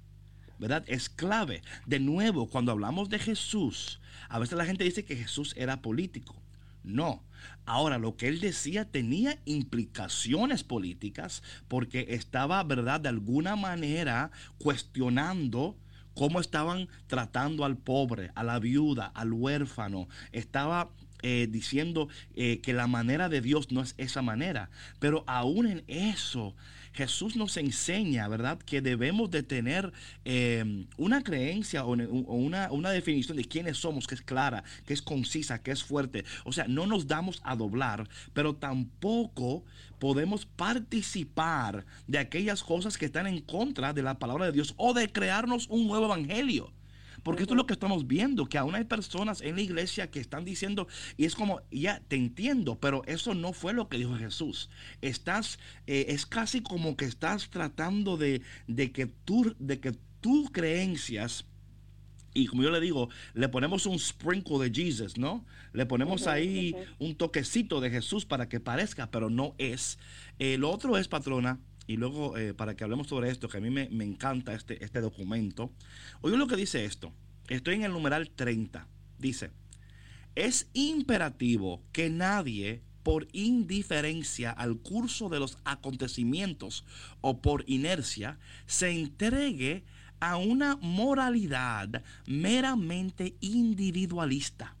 ¿verdad? 0.59 0.83
Es 0.87 1.09
clave. 1.09 1.61
De 1.85 1.99
nuevo, 1.99 2.47
cuando 2.49 2.71
hablamos 2.71 3.09
de 3.09 3.19
Jesús, 3.19 4.01
a 4.29 4.39
veces 4.39 4.57
la 4.57 4.65
gente 4.65 4.83
dice 4.83 5.05
que 5.05 5.15
Jesús 5.15 5.53
era 5.57 5.81
político. 5.81 6.35
No. 6.83 7.23
Ahora, 7.65 7.97
lo 7.97 8.15
que 8.15 8.27
él 8.27 8.39
decía 8.39 8.85
tenía 8.85 9.39
implicaciones 9.45 10.63
políticas 10.63 11.43
porque 11.67 12.07
estaba, 12.09 12.63
¿verdad?, 12.63 13.01
de 13.01 13.09
alguna 13.09 13.55
manera 13.55 14.31
cuestionando 14.57 15.77
cómo 16.13 16.39
estaban 16.39 16.89
tratando 17.05 17.63
al 17.63 17.77
pobre, 17.77 18.31
a 18.35 18.43
la 18.43 18.59
viuda, 18.59 19.05
al 19.13 19.33
huérfano. 19.33 20.07
Estaba 20.31 20.89
eh, 21.23 21.47
diciendo 21.49 22.09
eh, 22.35 22.59
que 22.61 22.73
la 22.73 22.87
manera 22.87 23.27
de 23.27 23.41
Dios 23.41 23.71
no 23.71 23.81
es 23.81 23.95
esa 23.97 24.21
manera. 24.21 24.69
Pero 24.99 25.23
aún 25.27 25.67
en 25.67 25.83
eso, 25.87 26.55
Jesús 26.97 27.35
nos 27.35 27.57
enseña, 27.57 28.27
¿verdad?, 28.27 28.57
que 28.57 28.81
debemos 28.81 29.29
de 29.29 29.43
tener 29.43 29.93
eh, 30.25 30.85
una 30.97 31.21
creencia 31.21 31.85
o 31.85 31.91
una, 31.91 32.71
una, 32.71 32.89
definición 32.89 33.37
de 33.37 33.45
quiénes 33.45 33.77
somos 33.77 34.07
que 34.07 34.15
es 34.15 34.21
clara, 34.23 34.63
que 34.87 34.95
es 34.95 35.03
concisa, 35.03 35.61
que 35.61 35.69
es 35.69 35.83
fuerte. 35.83 36.25
O 36.43 36.51
sea, 36.51 36.65
no 36.67 36.87
nos 36.87 37.05
damos 37.05 37.39
a 37.43 37.55
doblar, 37.55 38.09
pero 38.33 38.55
tampoco 38.55 39.63
podemos 39.99 40.47
participar 40.47 41.85
de 42.07 42.17
aquellas 42.17 42.63
cosas 42.63 42.97
que 42.97 43.05
están 43.05 43.27
en 43.27 43.41
contra 43.41 43.93
de 43.93 44.01
la 44.01 44.17
palabra 44.17 44.47
de 44.47 44.53
Dios 44.53 44.73
o 44.77 44.95
de 44.95 45.11
crearnos 45.11 45.67
un 45.69 45.87
nuevo 45.87 46.05
evangelio. 46.05 46.73
Porque 47.27 47.43
esto 47.43 47.55
es 47.55 47.57
lo 47.57 47.67
que 47.67 47.73
estamos 47.73 48.07
viendo, 48.07 48.45
que 48.45 48.57
aún 48.57 48.73
hay 48.73 48.85
personas 48.85 49.41
en 49.41 49.55
la 49.55 49.61
iglesia 49.61 50.09
que 50.09 50.21
están 50.21 50.45
diciendo, 50.45 50.87
y 51.17 51.25
es 51.25 51.35
como, 51.35 51.59
ya 51.69 52.01
te 52.07 52.15
entiendo, 52.15 52.79
pero 52.79 53.03
eso 53.05 53.35
no 53.35 53.51
fue 53.51 53.73
lo 53.73 53.89
que 53.89 53.97
dijo 53.97 54.15
Jesús. 54.15 54.69
Estás, 55.01 55.59
eh, 55.87 56.05
es 56.07 56.25
casi 56.25 56.61
como 56.61 56.95
que 56.95 57.03
estás 57.03 57.49
tratando 57.49 58.15
de, 58.15 58.43
de 58.67 58.93
que 58.93 59.07
tú, 59.07 59.53
de 59.59 59.81
que 59.81 59.91
tus 60.21 60.51
creencias 60.51 61.43
y 62.33 62.47
como 62.47 62.63
yo 62.63 62.71
le 62.71 62.79
digo, 62.79 63.09
le 63.33 63.49
ponemos 63.49 63.85
un 63.87 63.99
sprinkle 63.99 64.69
de 64.69 64.73
Jesus, 64.73 65.17
¿no? 65.17 65.43
Le 65.73 65.85
ponemos 65.85 66.27
ahí 66.27 66.75
un 66.97 67.15
toquecito 67.15 67.81
de 67.81 67.89
Jesús 67.89 68.25
para 68.25 68.47
que 68.47 68.61
parezca, 68.61 69.11
pero 69.11 69.29
no 69.29 69.53
es. 69.57 69.99
Eh, 70.39 70.57
lo 70.57 70.69
otro 70.69 70.97
es, 70.97 71.09
patrona, 71.09 71.59
y 71.87 71.97
luego 71.97 72.37
eh, 72.37 72.53
para 72.53 72.75
que 72.75 72.83
hablemos 72.83 73.07
sobre 73.07 73.29
esto, 73.29 73.49
que 73.49 73.57
a 73.57 73.61
mí 73.61 73.69
me, 73.69 73.89
me, 73.89 74.03
encanta 74.03 74.53
este, 74.53 74.83
este 74.83 75.01
documento. 75.01 75.71
Oye 76.21 76.37
lo 76.37 76.47
que 76.47 76.55
dice 76.57 76.85
esto. 76.85 77.13
Estoy 77.47 77.75
en 77.75 77.83
el 77.83 77.93
numeral 77.93 78.29
30. 78.29 78.87
Dice, 79.17 79.51
es 80.35 80.69
imperativo 80.73 81.81
que 81.93 82.09
nadie 82.09 82.83
por 83.03 83.27
indiferencia 83.31 84.51
al 84.51 84.79
curso 84.79 85.29
de 85.29 85.39
los 85.39 85.57
acontecimientos 85.63 86.85
o 87.21 87.41
por 87.41 87.63
inercia 87.65 88.37
se 88.65 88.91
entregue 88.91 89.85
a 90.19 90.35
una 90.35 90.75
moralidad 90.75 92.03
meramente 92.25 93.37
individualista 93.39 94.76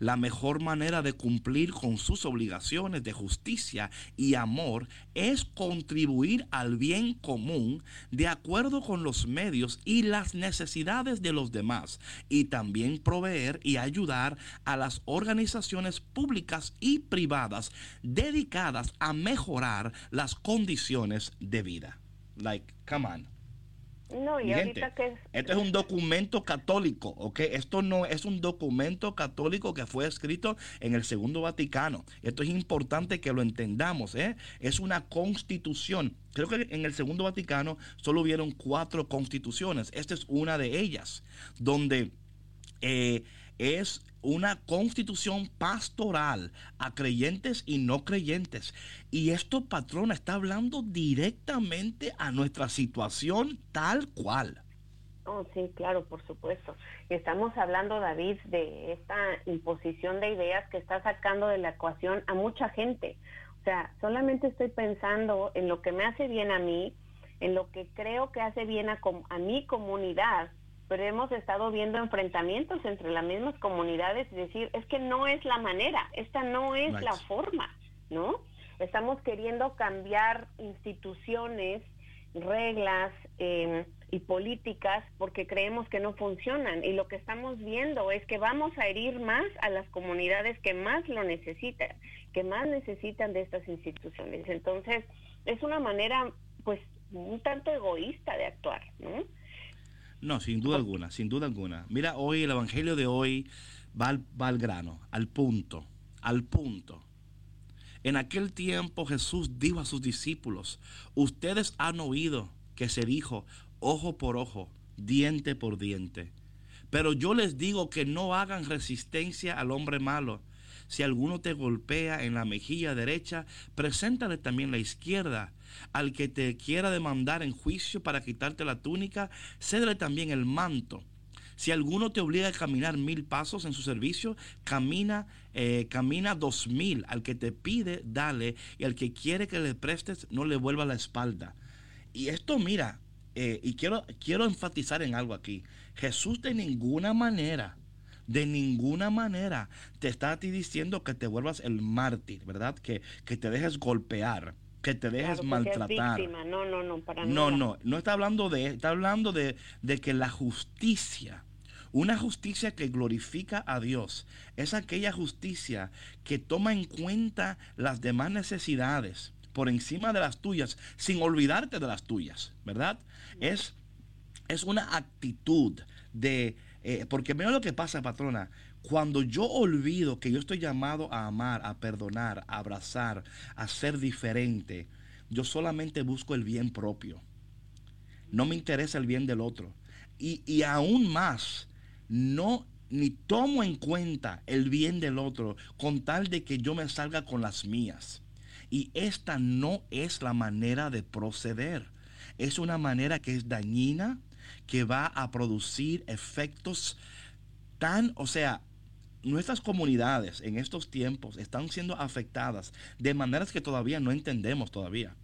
la 0.00 0.16
mejor 0.16 0.60
manera 0.60 1.02
de 1.02 1.12
cumplir 1.12 1.70
con 1.70 1.96
sus 1.96 2.24
obligaciones 2.24 3.04
de 3.04 3.12
justicia 3.12 3.90
y 4.16 4.34
amor 4.34 4.88
es 5.14 5.44
contribuir 5.44 6.46
al 6.50 6.76
bien 6.76 7.14
común 7.14 7.84
de 8.10 8.26
acuerdo 8.26 8.80
con 8.80 9.04
los 9.04 9.28
medios 9.28 9.78
y 9.84 10.02
las 10.02 10.34
necesidades 10.34 11.22
de 11.22 11.32
los 11.32 11.52
demás 11.52 12.00
y 12.28 12.46
también 12.46 12.98
proveer 12.98 13.60
y 13.62 13.76
ayudar 13.76 14.36
a 14.64 14.76
las 14.76 15.02
organizaciones 15.04 16.00
públicas 16.00 16.74
y 16.80 17.00
privadas 17.00 17.70
dedicadas 18.02 18.92
a 18.98 19.12
mejorar 19.12 19.92
las 20.10 20.34
condiciones 20.34 21.32
de 21.38 21.62
vida. 21.62 21.98
Like, 22.36 22.74
come 22.86 23.06
on. 23.06 23.39
No, 24.12 24.40
y 24.40 24.52
ahorita 24.52 24.94
que 24.94 25.06
es... 25.06 25.18
Esto 25.32 25.52
es 25.52 25.58
un 25.58 25.72
documento 25.72 26.42
católico, 26.42 27.10
¿ok? 27.10 27.40
Esto 27.40 27.82
no 27.82 28.06
es 28.06 28.24
un 28.24 28.40
documento 28.40 29.14
católico 29.14 29.74
que 29.74 29.86
fue 29.86 30.06
escrito 30.06 30.56
en 30.80 30.94
el 30.94 31.04
Segundo 31.04 31.42
Vaticano. 31.42 32.04
Esto 32.22 32.42
es 32.42 32.48
importante 32.48 33.20
que 33.20 33.32
lo 33.32 33.42
entendamos, 33.42 34.14
¿eh? 34.14 34.36
Es 34.60 34.80
una 34.80 35.02
constitución. 35.06 36.16
Creo 36.32 36.48
que 36.48 36.66
en 36.70 36.84
el 36.84 36.94
Segundo 36.94 37.24
Vaticano 37.24 37.78
solo 37.96 38.20
hubieron 38.22 38.52
cuatro 38.52 39.08
constituciones. 39.08 39.90
Esta 39.94 40.14
es 40.14 40.24
una 40.28 40.58
de 40.58 40.78
ellas, 40.78 41.22
donde 41.58 42.10
eh, 42.80 43.24
es 43.60 44.00
una 44.22 44.56
constitución 44.66 45.48
pastoral 45.58 46.52
a 46.78 46.94
creyentes 46.94 47.62
y 47.66 47.78
no 47.78 48.04
creyentes. 48.04 48.74
Y 49.10 49.30
esto, 49.30 49.66
patrona, 49.66 50.14
está 50.14 50.34
hablando 50.34 50.82
directamente 50.82 52.12
a 52.18 52.32
nuestra 52.32 52.68
situación 52.68 53.58
tal 53.72 54.08
cual. 54.08 54.62
Oh, 55.26 55.44
sí, 55.54 55.70
claro, 55.76 56.04
por 56.04 56.26
supuesto. 56.26 56.74
Estamos 57.08 57.56
hablando, 57.56 58.00
David, 58.00 58.38
de 58.46 58.92
esta 58.92 59.16
imposición 59.46 60.20
de 60.20 60.34
ideas 60.34 60.68
que 60.70 60.78
está 60.78 61.02
sacando 61.02 61.46
de 61.46 61.58
la 61.58 61.70
ecuación 61.70 62.24
a 62.26 62.34
mucha 62.34 62.68
gente. 62.70 63.16
O 63.60 63.64
sea, 63.64 63.94
solamente 64.00 64.48
estoy 64.48 64.68
pensando 64.68 65.52
en 65.54 65.68
lo 65.68 65.82
que 65.82 65.92
me 65.92 66.04
hace 66.04 66.28
bien 66.28 66.50
a 66.50 66.58
mí, 66.58 66.94
en 67.40 67.54
lo 67.54 67.70
que 67.70 67.86
creo 67.94 68.32
que 68.32 68.40
hace 68.40 68.64
bien 68.64 68.88
a, 68.88 68.98
a 69.28 69.38
mi 69.38 69.66
comunidad, 69.66 70.50
pero 70.90 71.04
hemos 71.04 71.30
estado 71.30 71.70
viendo 71.70 71.98
enfrentamientos 71.98 72.84
entre 72.84 73.12
las 73.12 73.22
mismas 73.22 73.56
comunidades 73.60 74.26
y 74.32 74.34
decir, 74.34 74.70
es 74.72 74.84
que 74.86 74.98
no 74.98 75.28
es 75.28 75.44
la 75.44 75.58
manera, 75.58 76.10
esta 76.14 76.42
no 76.42 76.74
es 76.74 76.90
la 77.00 77.12
forma, 77.12 77.72
¿no? 78.10 78.40
Estamos 78.80 79.22
queriendo 79.22 79.76
cambiar 79.76 80.48
instituciones, 80.58 81.80
reglas 82.34 83.12
eh, 83.38 83.86
y 84.10 84.18
políticas 84.18 85.04
porque 85.16 85.46
creemos 85.46 85.88
que 85.88 86.00
no 86.00 86.14
funcionan 86.14 86.82
y 86.82 86.92
lo 86.94 87.06
que 87.06 87.14
estamos 87.14 87.56
viendo 87.58 88.10
es 88.10 88.26
que 88.26 88.38
vamos 88.38 88.76
a 88.76 88.88
herir 88.88 89.20
más 89.20 89.46
a 89.62 89.70
las 89.70 89.88
comunidades 89.90 90.58
que 90.58 90.74
más 90.74 91.08
lo 91.08 91.22
necesitan, 91.22 91.90
que 92.32 92.42
más 92.42 92.66
necesitan 92.66 93.32
de 93.32 93.42
estas 93.42 93.66
instituciones. 93.68 94.48
Entonces, 94.48 95.04
es 95.46 95.62
una 95.62 95.78
manera 95.78 96.32
pues 96.64 96.80
un 97.12 97.38
tanto 97.38 97.70
egoísta 97.70 98.36
de 98.36 98.46
actuar, 98.46 98.82
¿no? 98.98 99.22
No, 100.20 100.40
sin 100.40 100.60
duda 100.60 100.76
alguna, 100.76 101.10
sin 101.10 101.28
duda 101.28 101.46
alguna. 101.46 101.86
Mira, 101.88 102.16
hoy 102.16 102.42
el 102.42 102.50
Evangelio 102.50 102.94
de 102.94 103.06
hoy 103.06 103.48
va 103.98 104.20
al, 104.38 104.58
grano, 104.58 105.00
al 105.10 105.28
punto, 105.28 105.86
al 106.20 106.44
punto. 106.44 107.02
En 108.02 108.16
aquel 108.16 108.52
tiempo 108.52 109.06
Jesús 109.06 109.58
dijo 109.58 109.80
a 109.80 109.84
sus 109.84 110.02
discípulos, 110.02 110.78
ustedes 111.14 111.74
han 111.78 112.00
oído 112.00 112.50
que 112.74 112.88
se 112.88 113.04
dijo 113.04 113.44
ojo 113.78 114.16
por 114.18 114.36
ojo, 114.36 114.70
diente 114.96 115.54
por 115.54 115.78
diente. 115.78 116.32
Pero 116.90 117.12
yo 117.12 117.34
les 117.34 117.56
digo 117.56 117.88
que 117.88 118.04
no 118.04 118.34
hagan 118.34 118.64
resistencia 118.64 119.58
al 119.58 119.70
hombre 119.70 120.00
malo. 120.00 120.42
Si 120.90 121.04
alguno 121.04 121.40
te 121.40 121.52
golpea 121.52 122.24
en 122.24 122.34
la 122.34 122.44
mejilla 122.44 122.96
derecha, 122.96 123.46
preséntale 123.76 124.38
también 124.38 124.72
la 124.72 124.78
izquierda. 124.78 125.52
Al 125.92 126.10
que 126.10 126.26
te 126.26 126.56
quiera 126.56 126.90
demandar 126.90 127.44
en 127.44 127.52
juicio 127.52 128.02
para 128.02 128.22
quitarte 128.22 128.64
la 128.64 128.82
túnica, 128.82 129.30
cédele 129.60 129.94
también 129.94 130.32
el 130.32 130.44
manto. 130.44 131.04
Si 131.54 131.70
alguno 131.70 132.10
te 132.10 132.20
obliga 132.20 132.48
a 132.48 132.52
caminar 132.52 132.96
mil 132.96 133.22
pasos 133.22 133.66
en 133.66 133.72
su 133.72 133.82
servicio, 133.82 134.36
camina, 134.64 135.28
eh, 135.54 135.86
camina 135.88 136.34
dos 136.34 136.66
mil. 136.66 137.04
Al 137.06 137.22
que 137.22 137.36
te 137.36 137.52
pide, 137.52 138.02
dale. 138.04 138.56
Y 138.76 138.82
al 138.82 138.96
que 138.96 139.12
quiere 139.12 139.46
que 139.46 139.60
le 139.60 139.76
prestes, 139.76 140.26
no 140.28 140.44
le 140.44 140.56
vuelva 140.56 140.84
la 140.86 140.94
espalda. 140.94 141.54
Y 142.12 142.30
esto, 142.30 142.58
mira, 142.58 142.98
eh, 143.36 143.60
y 143.62 143.74
quiero, 143.74 144.04
quiero 144.18 144.44
enfatizar 144.44 145.02
en 145.02 145.14
algo 145.14 145.34
aquí. 145.34 145.62
Jesús 145.94 146.42
de 146.42 146.52
ninguna 146.52 147.14
manera 147.14 147.76
De 148.30 148.46
ninguna 148.46 149.10
manera 149.10 149.68
te 149.98 150.06
está 150.06 150.30
a 150.30 150.38
ti 150.38 150.52
diciendo 150.52 151.02
que 151.02 151.14
te 151.14 151.26
vuelvas 151.26 151.58
el 151.60 151.82
mártir, 151.82 152.44
¿verdad? 152.44 152.76
Que, 152.76 153.02
que 153.24 153.36
te 153.36 153.50
dejes 153.50 153.78
golpear, 153.78 154.54
que 154.82 154.94
te 154.94 155.10
dejes 155.10 155.40
Claro, 155.40 155.48
maltratar. 155.48 156.20
No, 156.46 156.64
no, 156.64 156.82
no, 156.84 157.00
para 157.00 157.24
No, 157.24 157.46
nada. 157.46 157.56
no, 157.56 157.78
no 157.82 157.98
está 157.98 158.12
hablando 158.12 158.48
de, 158.48 158.66
está 158.66 158.90
hablando 158.90 159.32
de, 159.32 159.56
de 159.82 159.98
que 159.98 160.14
la 160.14 160.28
justicia, 160.30 161.42
una 161.90 162.16
justicia 162.16 162.70
que 162.76 162.86
glorifica 162.86 163.64
a 163.66 163.80
Dios, 163.80 164.28
es 164.56 164.74
aquella 164.74 165.10
justicia 165.10 165.90
que 166.22 166.38
toma 166.38 166.72
en 166.72 166.84
cuenta 166.84 167.58
las 167.76 168.00
demás 168.00 168.30
necesidades 168.30 169.32
por 169.52 169.68
encima 169.68 170.12
de 170.12 170.20
las 170.20 170.38
tuyas, 170.40 170.78
sin 170.96 171.20
olvidarte 171.20 171.80
de 171.80 171.86
las 171.88 172.04
tuyas, 172.04 172.52
¿verdad? 172.64 173.00
Es, 173.40 173.74
es 174.46 174.62
una 174.62 174.96
actitud 174.96 175.80
de, 176.12 176.54
eh, 176.82 177.06
porque 177.08 177.34
mira 177.34 177.50
lo 177.50 177.60
que 177.60 177.72
pasa, 177.72 178.02
patrona, 178.02 178.50
cuando 178.82 179.22
yo 179.22 179.44
olvido 179.44 180.18
que 180.18 180.30
yo 180.30 180.38
estoy 180.38 180.58
llamado 180.58 181.12
a 181.12 181.26
amar, 181.26 181.60
a 181.64 181.78
perdonar, 181.78 182.44
a 182.48 182.58
abrazar, 182.58 183.24
a 183.56 183.68
ser 183.68 183.98
diferente, 183.98 184.86
yo 185.28 185.44
solamente 185.44 186.02
busco 186.02 186.34
el 186.34 186.44
bien 186.44 186.70
propio. 186.70 187.20
No 188.30 188.46
me 188.46 188.54
interesa 188.54 188.98
el 188.98 189.06
bien 189.06 189.26
del 189.26 189.40
otro. 189.40 189.72
Y, 190.18 190.42
y 190.46 190.62
aún 190.62 191.12
más, 191.12 191.68
no 192.08 192.66
ni 192.90 193.10
tomo 193.10 193.62
en 193.62 193.76
cuenta 193.76 194.42
el 194.46 194.68
bien 194.68 194.98
del 195.00 195.18
otro 195.18 195.56
con 195.78 196.00
tal 196.00 196.26
de 196.28 196.42
que 196.42 196.58
yo 196.58 196.74
me 196.74 196.88
salga 196.88 197.24
con 197.24 197.40
las 197.40 197.64
mías. 197.64 198.22
Y 198.68 198.90
esta 198.94 199.38
no 199.38 199.82
es 199.90 200.22
la 200.22 200.32
manera 200.32 200.90
de 200.90 201.02
proceder. 201.02 201.88
Es 202.38 202.58
una 202.58 202.78
manera 202.78 203.18
que 203.18 203.34
es 203.34 203.48
dañina, 203.48 204.18
que 204.66 204.84
va 204.84 205.06
a 205.06 205.30
producir 205.30 206.04
efectos 206.06 206.96
tan, 207.78 208.12
o 208.16 208.26
sea, 208.26 208.60
nuestras 209.22 209.60
comunidades 209.60 210.40
en 210.40 210.58
estos 210.58 210.90
tiempos 210.90 211.36
están 211.36 211.68
siendo 211.68 211.94
afectadas 211.96 212.72
de 212.98 213.14
maneras 213.14 213.52
que 213.52 213.60
todavía 213.60 214.00
no 214.00 214.12
entendemos 214.12 214.70
todavía. 214.70 215.14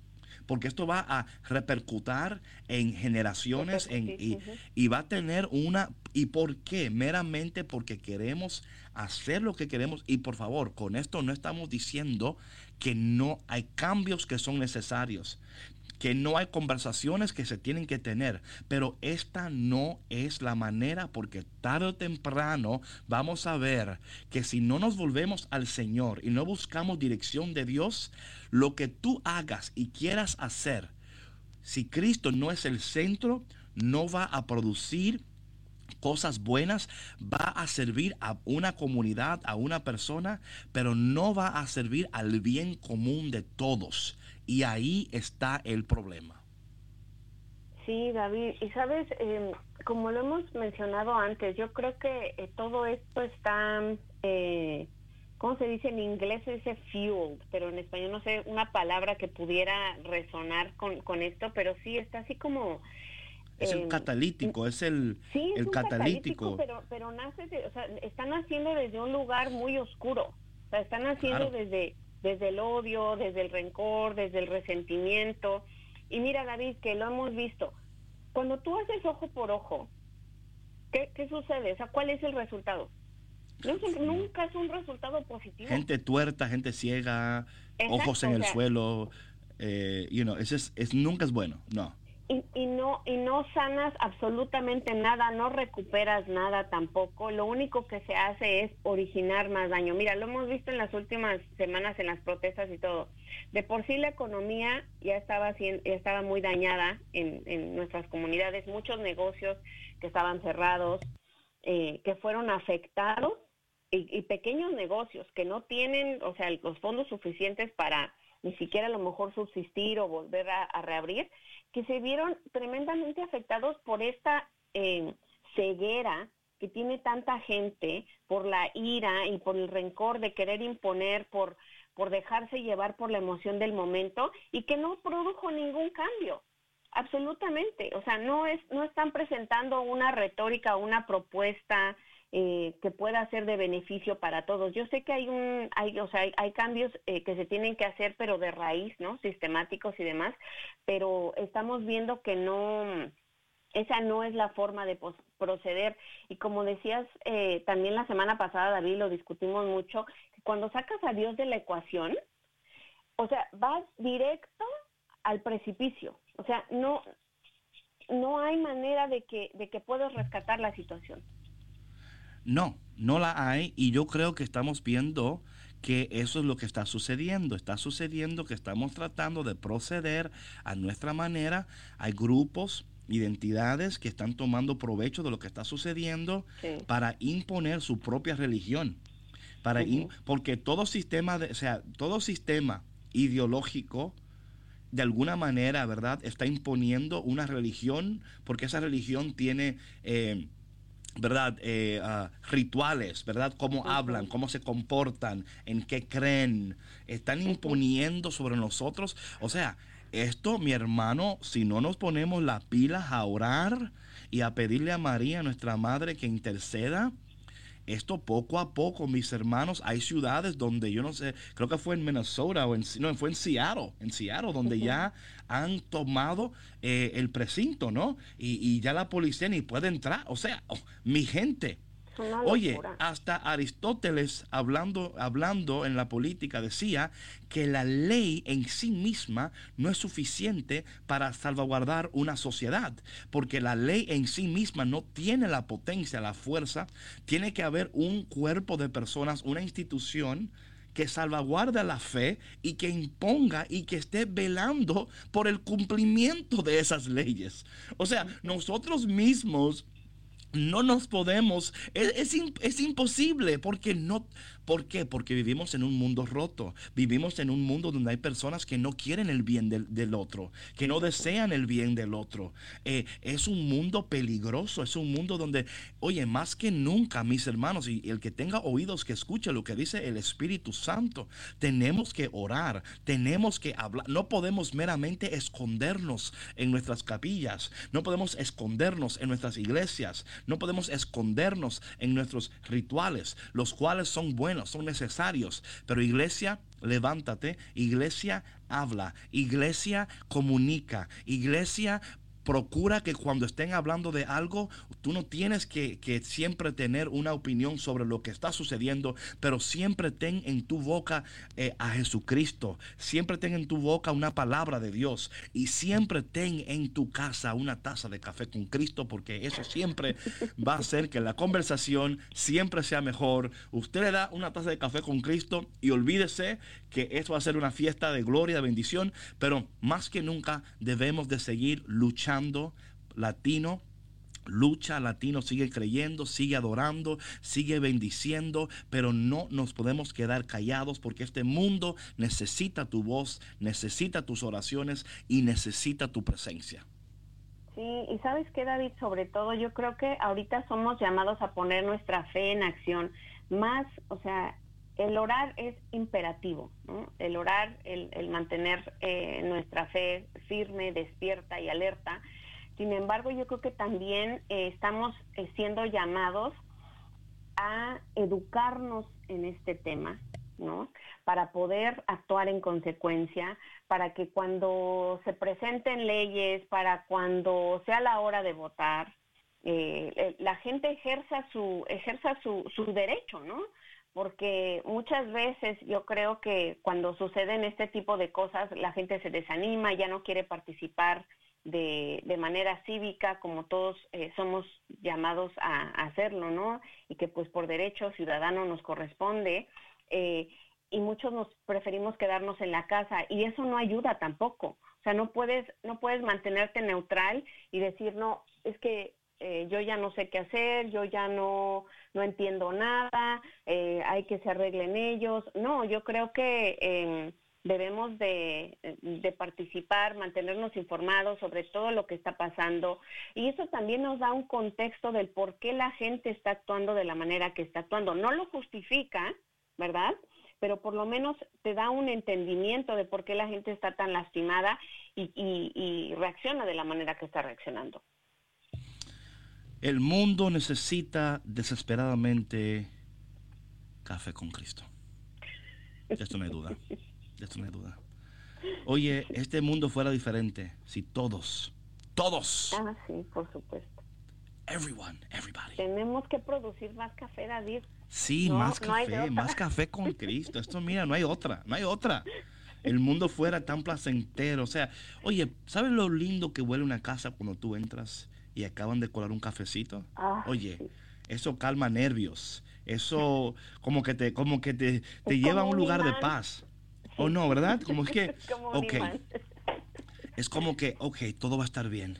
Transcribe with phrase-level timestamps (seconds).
[0.46, 4.38] Porque esto va a repercutir en generaciones en, y,
[4.76, 5.90] y va a tener una...
[6.12, 6.88] ¿Y por qué?
[6.88, 8.62] Meramente porque queremos
[8.94, 10.04] hacer lo que queremos.
[10.06, 12.36] Y por favor, con esto no estamos diciendo
[12.78, 15.40] que no hay cambios que son necesarios
[15.98, 21.08] que no hay conversaciones que se tienen que tener, pero esta no es la manera
[21.08, 23.98] porque tarde o temprano vamos a ver
[24.30, 28.12] que si no nos volvemos al Señor y no buscamos dirección de Dios,
[28.50, 30.90] lo que tú hagas y quieras hacer,
[31.62, 35.22] si Cristo no es el centro, no va a producir
[36.00, 36.88] cosas buenas,
[37.20, 40.40] va a servir a una comunidad, a una persona,
[40.72, 44.16] pero no va a servir al bien común de todos.
[44.46, 46.40] Y ahí está el problema.
[47.84, 48.54] Sí, David.
[48.60, 49.52] Y sabes, eh,
[49.84, 53.80] como lo hemos mencionado antes, yo creo que eh, todo esto está,
[54.22, 54.88] eh,
[55.38, 56.42] ¿cómo se dice en inglés?
[56.44, 61.22] Se dice fueled, pero en español no sé una palabra que pudiera resonar con, con
[61.22, 62.80] esto, pero sí está así como...
[63.58, 66.56] Es el eh, catalítico, es el, Sí, es el catalítico.
[66.56, 70.34] pero, pero nace, de- o sea, están haciendo desde un lugar muy oscuro.
[70.66, 71.50] O sea, están haciendo Claro.
[71.52, 75.64] desde, desde el odio, desde el rencor, desde el resentimiento.
[76.10, 77.72] Y mira, David, que lo hemos visto.
[78.32, 79.88] Cuando tú haces ojo por ojo,
[80.92, 81.72] ¿qué, qué sucede?
[81.72, 82.88] O sea, ¿cuál es el resultado?
[83.64, 85.68] No es un- nunca es un resultado positivo.
[85.68, 87.46] Gente tuerta, gente ciega,
[87.88, 89.10] ojos en o el sea- suelo.
[89.58, 91.94] eh, you know, es, es- nunca es bueno, no.
[92.28, 97.30] Y, no y no sanas absolutamente nada, no recuperas nada tampoco.
[97.30, 99.94] Lo único que se hace es originar más daño.
[99.94, 103.08] Mira, lo hemos visto en las últimas semanas en las protestas y todo.
[103.52, 108.66] De por sí la economía ya estaba ya estaba muy dañada en, en nuestras comunidades,
[108.66, 109.56] muchos negocios
[110.00, 111.00] que estaban cerrados,
[111.62, 113.34] eh, que fueron afectados
[113.90, 118.12] y, y pequeños negocios que no tienen, o sea, los fondos suficientes para
[118.46, 121.28] ni siquiera a lo mejor subsistir o volver a, reabrir,
[121.72, 125.12] que se vieron tremendamente afectados por esta eh,
[125.56, 126.28] ceguera
[126.60, 131.56] que tiene tanta gente, por la ira y por el rencor de querer imponer, por,
[131.94, 136.42] por dejarse llevar por la emoción del momento y que no produjo ningún cambio.
[136.92, 141.96] Absolutamente, o sea, no es, no están presentando una retórica, una propuesta
[142.38, 144.74] eh, que pueda ser de beneficio para todos.
[144.74, 147.76] Yo sé que hay un, hay, o sea, hay, hay cambios eh, que se tienen
[147.76, 149.16] que hacer, pero de raíz, ¿no?
[149.22, 150.34] Sistemáticos y demás,
[150.84, 152.84] pero estamos viendo que no,
[153.72, 154.98] esa no es la forma de
[155.38, 155.96] proceder.
[156.28, 160.04] Y como decías eh, también la semana pasada, David, lo discutimos mucho,
[160.42, 162.18] cuando sacas a Dios de la ecuación,
[163.16, 164.66] o sea, vas directo
[165.22, 166.20] al precipicio.
[166.36, 167.00] O sea, no,
[168.10, 171.22] no hay manera de que, de que puedas rescatar la situación.
[172.46, 175.42] No, no la hay y yo creo que estamos viendo
[175.82, 177.54] que eso es lo que está sucediendo.
[177.56, 180.30] Está sucediendo que estamos tratando de proceder
[180.64, 181.66] a nuestra manera.
[181.98, 186.68] Hay grupos, identidades que están tomando provecho de lo que está sucediendo Sí.
[186.86, 188.96] para imponer su propia religión.
[189.62, 192.82] Para im- porque todo sistema, de, o sea, todo sistema
[193.12, 194.14] ideológico
[194.92, 196.20] de alguna manera, ¿verdad?
[196.24, 200.48] Está imponiendo una religión porque esa religión tiene eh,
[201.18, 201.56] ¿verdad?
[201.60, 203.54] Eh, ah, rituales, ¿verdad?
[203.56, 206.76] Cómo hablan, cómo se comportan, en qué creen.
[207.06, 209.16] Están imponiendo sobre nosotros.
[209.40, 209.76] O sea,
[210.12, 213.92] esto, mi hermano, si no nos ponemos las pilas a orar
[214.30, 217.12] y a pedirle a María, nuestra madre, que interceda,
[217.86, 221.94] esto poco a poco, mis hermanos, hay ciudades donde yo no sé, creo que fue
[221.94, 225.12] en Minnesota o en, no, fue en Seattle, en Seattle, donde ya
[225.48, 228.16] han tomado eh, el precinto, ¿no?
[228.38, 230.24] Y, y ya la policía ni puede entrar.
[230.26, 231.78] O sea, oh, mi gente,
[232.44, 237.10] Oye, hasta Aristóteles hablando, hablando en la política decía
[237.48, 242.92] que la ley en sí misma no es suficiente para salvaguardar una sociedad,
[243.30, 246.86] porque la ley en sí misma no tiene la potencia, la fuerza,
[247.24, 250.50] tiene que haber un cuerpo de personas, una institución
[250.96, 256.78] que salvaguarda la fe y que imponga y que esté velando por el cumplimiento de
[256.78, 257.66] esas leyes.
[257.98, 259.84] O sea, nosotros mismos
[260.56, 264.26] no nos podemos, es, es im- es imposible porque no,
[264.66, 265.06] ¿por qué?
[265.06, 268.92] Porque vivimos en un mundo roto, vivimos en un mundo donde hay personas que no
[268.92, 272.52] quieren el bien del, otro, que no desean el bien del otro.
[272.84, 275.66] Eh, es un mundo peligroso, es un mundo donde,
[276.00, 279.76] oye, más que nunca, mis hermanos, y el que tenga oídos que escuche lo que
[279.76, 286.70] dice el Espíritu Santo, tenemos que orar, tenemos que hablar, no podemos meramente escondernos en
[286.72, 293.72] nuestras capillas, no podemos escondernos en nuestras iglesias, no podemos escondernos en nuestros rituales, los
[293.72, 302.00] cuales son buenos, son necesarios, pero iglesia, levántate, iglesia, habla, iglesia, comunica, iglesia,
[302.46, 304.70] procura que cuando estén hablando de algo,
[305.02, 309.58] tú no tienes que, que siempre tener una opinión sobre lo que está sucediendo, pero
[309.58, 311.24] siempre ten en tu boca
[311.56, 316.62] eh, a Jesucristo, siempre ten en tu boca una palabra de Dios y siempre ten
[316.68, 320.14] en tu casa una taza de café con Cristo, porque eso siempre
[320.56, 323.50] va a hacer que la conversación siempre sea mejor.
[323.72, 327.42] Usted le da una taza de café con Cristo y olvídese que esto va a
[327.42, 332.35] ser una fiesta de gloria, de bendición, pero más que nunca debemos de seguir luchando
[333.14, 333.80] latino.
[334.48, 341.24] Lucha latino, sigue creyendo, sigue adorando, sigue bendiciendo, pero no nos podemos quedar callados porque
[341.24, 346.86] este mundo necesita tu voz, necesita tus oraciones y necesita tu presencia.
[347.74, 351.84] Sí, y sabes qué, David, sobre todo yo creo que ahorita somos llamados a poner
[351.84, 353.12] nuestra fe en acción.
[353.50, 354.56] Más, o sea,
[354.98, 357.12] el orar es imperativo, ¿no?
[357.18, 362.22] El orar, el, el mantener eh, nuestra fe firme, despierta y alerta.
[362.76, 366.54] Sin embargo, yo creo que también eh, estamos eh, siendo llamados
[367.56, 370.18] a educarnos en este tema,
[370.58, 370.88] ¿no?
[371.24, 378.20] Para poder actuar en consecuencia, para que cuando se presenten leyes, para cuando sea la
[378.20, 379.12] hora de votar,
[379.62, 383.62] eh, la gente ejerza su ejerza su, su derecho, ¿no?
[384.16, 389.28] Porque muchas veces yo creo que cuando suceden este tipo de cosas, la gente se
[389.28, 391.26] desanima, ya no quiere participar
[391.64, 394.64] de, de manera cívica, como todos eh, somos
[395.02, 396.80] llamados a, hacerlo, ¿no?
[397.10, 399.68] Y que pues por derecho ciudadano nos corresponde.
[400.08, 400.48] Eh,
[400.88, 404.78] y muchos nos preferimos quedarnos en la casa y eso no ayuda tampoco.
[404.98, 409.78] O sea, no puedes no puedes mantenerte neutral y decir, "No, es que eh, yo
[409.80, 411.84] ya no sé qué hacer, yo ya no
[412.16, 417.32] no entiendo nada, eh, hay que se arreglen ellos." No, yo creo que eh,
[417.66, 423.00] debemos de, de participar, mantenernos informados sobre todo lo que está pasando
[423.34, 427.04] y eso también nos da un contexto del por qué la gente está actuando de
[427.04, 428.14] la manera que está actuando.
[428.14, 429.34] No lo justifica,
[429.76, 430.14] ¿verdad?
[430.60, 434.12] Pero por lo menos te da un entendimiento de por qué la gente está tan
[434.12, 434.78] lastimada
[435.14, 438.02] y, y, y reacciona de la manera que está reaccionando.
[439.86, 442.90] El mundo necesita desesperadamente
[444.02, 444.82] café con Cristo.
[446.08, 446.70] De esto no hay duda.
[447.38, 447.96] De esto no hay duda.
[448.84, 451.72] Oye, este mundo fuera diferente si todos,
[452.16, 454.02] todos, Ah, sí, por supuesto.
[454.66, 455.76] everyone, everybody.
[455.76, 457.84] Tenemos que producir más café, David.
[458.08, 460.58] Sí, No, más café, más café con Cristo.
[460.58, 462.24] Esto, mira, no hay otra, no hay otra.
[462.82, 464.64] El mundo fuera tan placentero.
[464.64, 464.90] O sea,
[465.22, 469.30] oye, ¿sabes lo lindo que huele una casa cuando tú entras y acaban de colar
[469.30, 470.04] un cafecito?
[470.16, 470.88] Ah, Oye, sí.
[471.28, 472.64] eso calma nervios.
[472.86, 476.64] Eso como que te, como que te, te lleva a un un lugar de paz.
[477.18, 477.80] ¿O no, verdad?
[477.82, 478.94] Como es que, como ok,
[480.36, 482.18] es como que, ok, todo va a estar bien.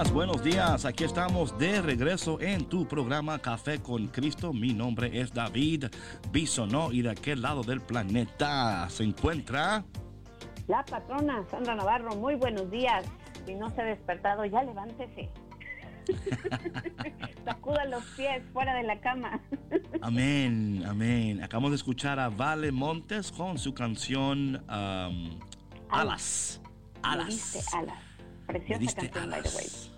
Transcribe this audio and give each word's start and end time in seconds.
días, 0.00 0.12
buenos 0.14 0.42
días. 0.42 0.84
Aquí 0.86 1.04
estamos 1.04 1.58
de 1.58 1.82
regreso 1.82 2.40
en 2.40 2.64
tu 2.64 2.86
programa 2.88 3.38
Café 3.38 3.82
con 3.82 4.06
Cristo. 4.06 4.52
Mi 4.52 4.72
nombre 4.72 5.20
es 5.20 5.32
David 5.34 5.86
Bisonó 6.30 6.90
y 6.90 7.02
de 7.02 7.10
aquel 7.10 7.42
lado 7.42 7.62
del 7.62 7.80
planeta 7.80 8.88
se 8.88 9.04
encuentra... 9.04 9.84
La 10.68 10.82
patrona 10.84 11.44
Sandra 11.50 11.74
Navarro, 11.74 12.14
muy 12.16 12.34
buenos 12.36 12.70
días. 12.70 13.04
Si 13.44 13.54
no 13.54 13.68
se 13.70 13.82
ha 13.82 13.84
despertado, 13.84 14.44
ya 14.46 14.62
levántese. 14.62 15.28
Sacuda 17.44 17.84
los 17.86 18.04
pies 18.16 18.42
fuera 18.54 18.74
de 18.74 18.84
la 18.84 19.00
cama. 19.00 19.40
Amén, 20.00 20.82
amén. 20.86 21.42
Acabamos 21.42 21.72
de 21.72 21.76
escuchar 21.76 22.18
a 22.18 22.30
Vale 22.30 22.72
Montes 22.72 23.30
con 23.32 23.58
su 23.58 23.74
canción 23.74 24.64
um, 24.70 25.38
Alas. 25.90 26.62
Alas. 27.02 27.74
alas. 27.74 27.98
Preciosa 28.46 28.94
canción, 28.96 29.30
by 29.30 29.42
the 29.42 29.50
way. 29.50 29.89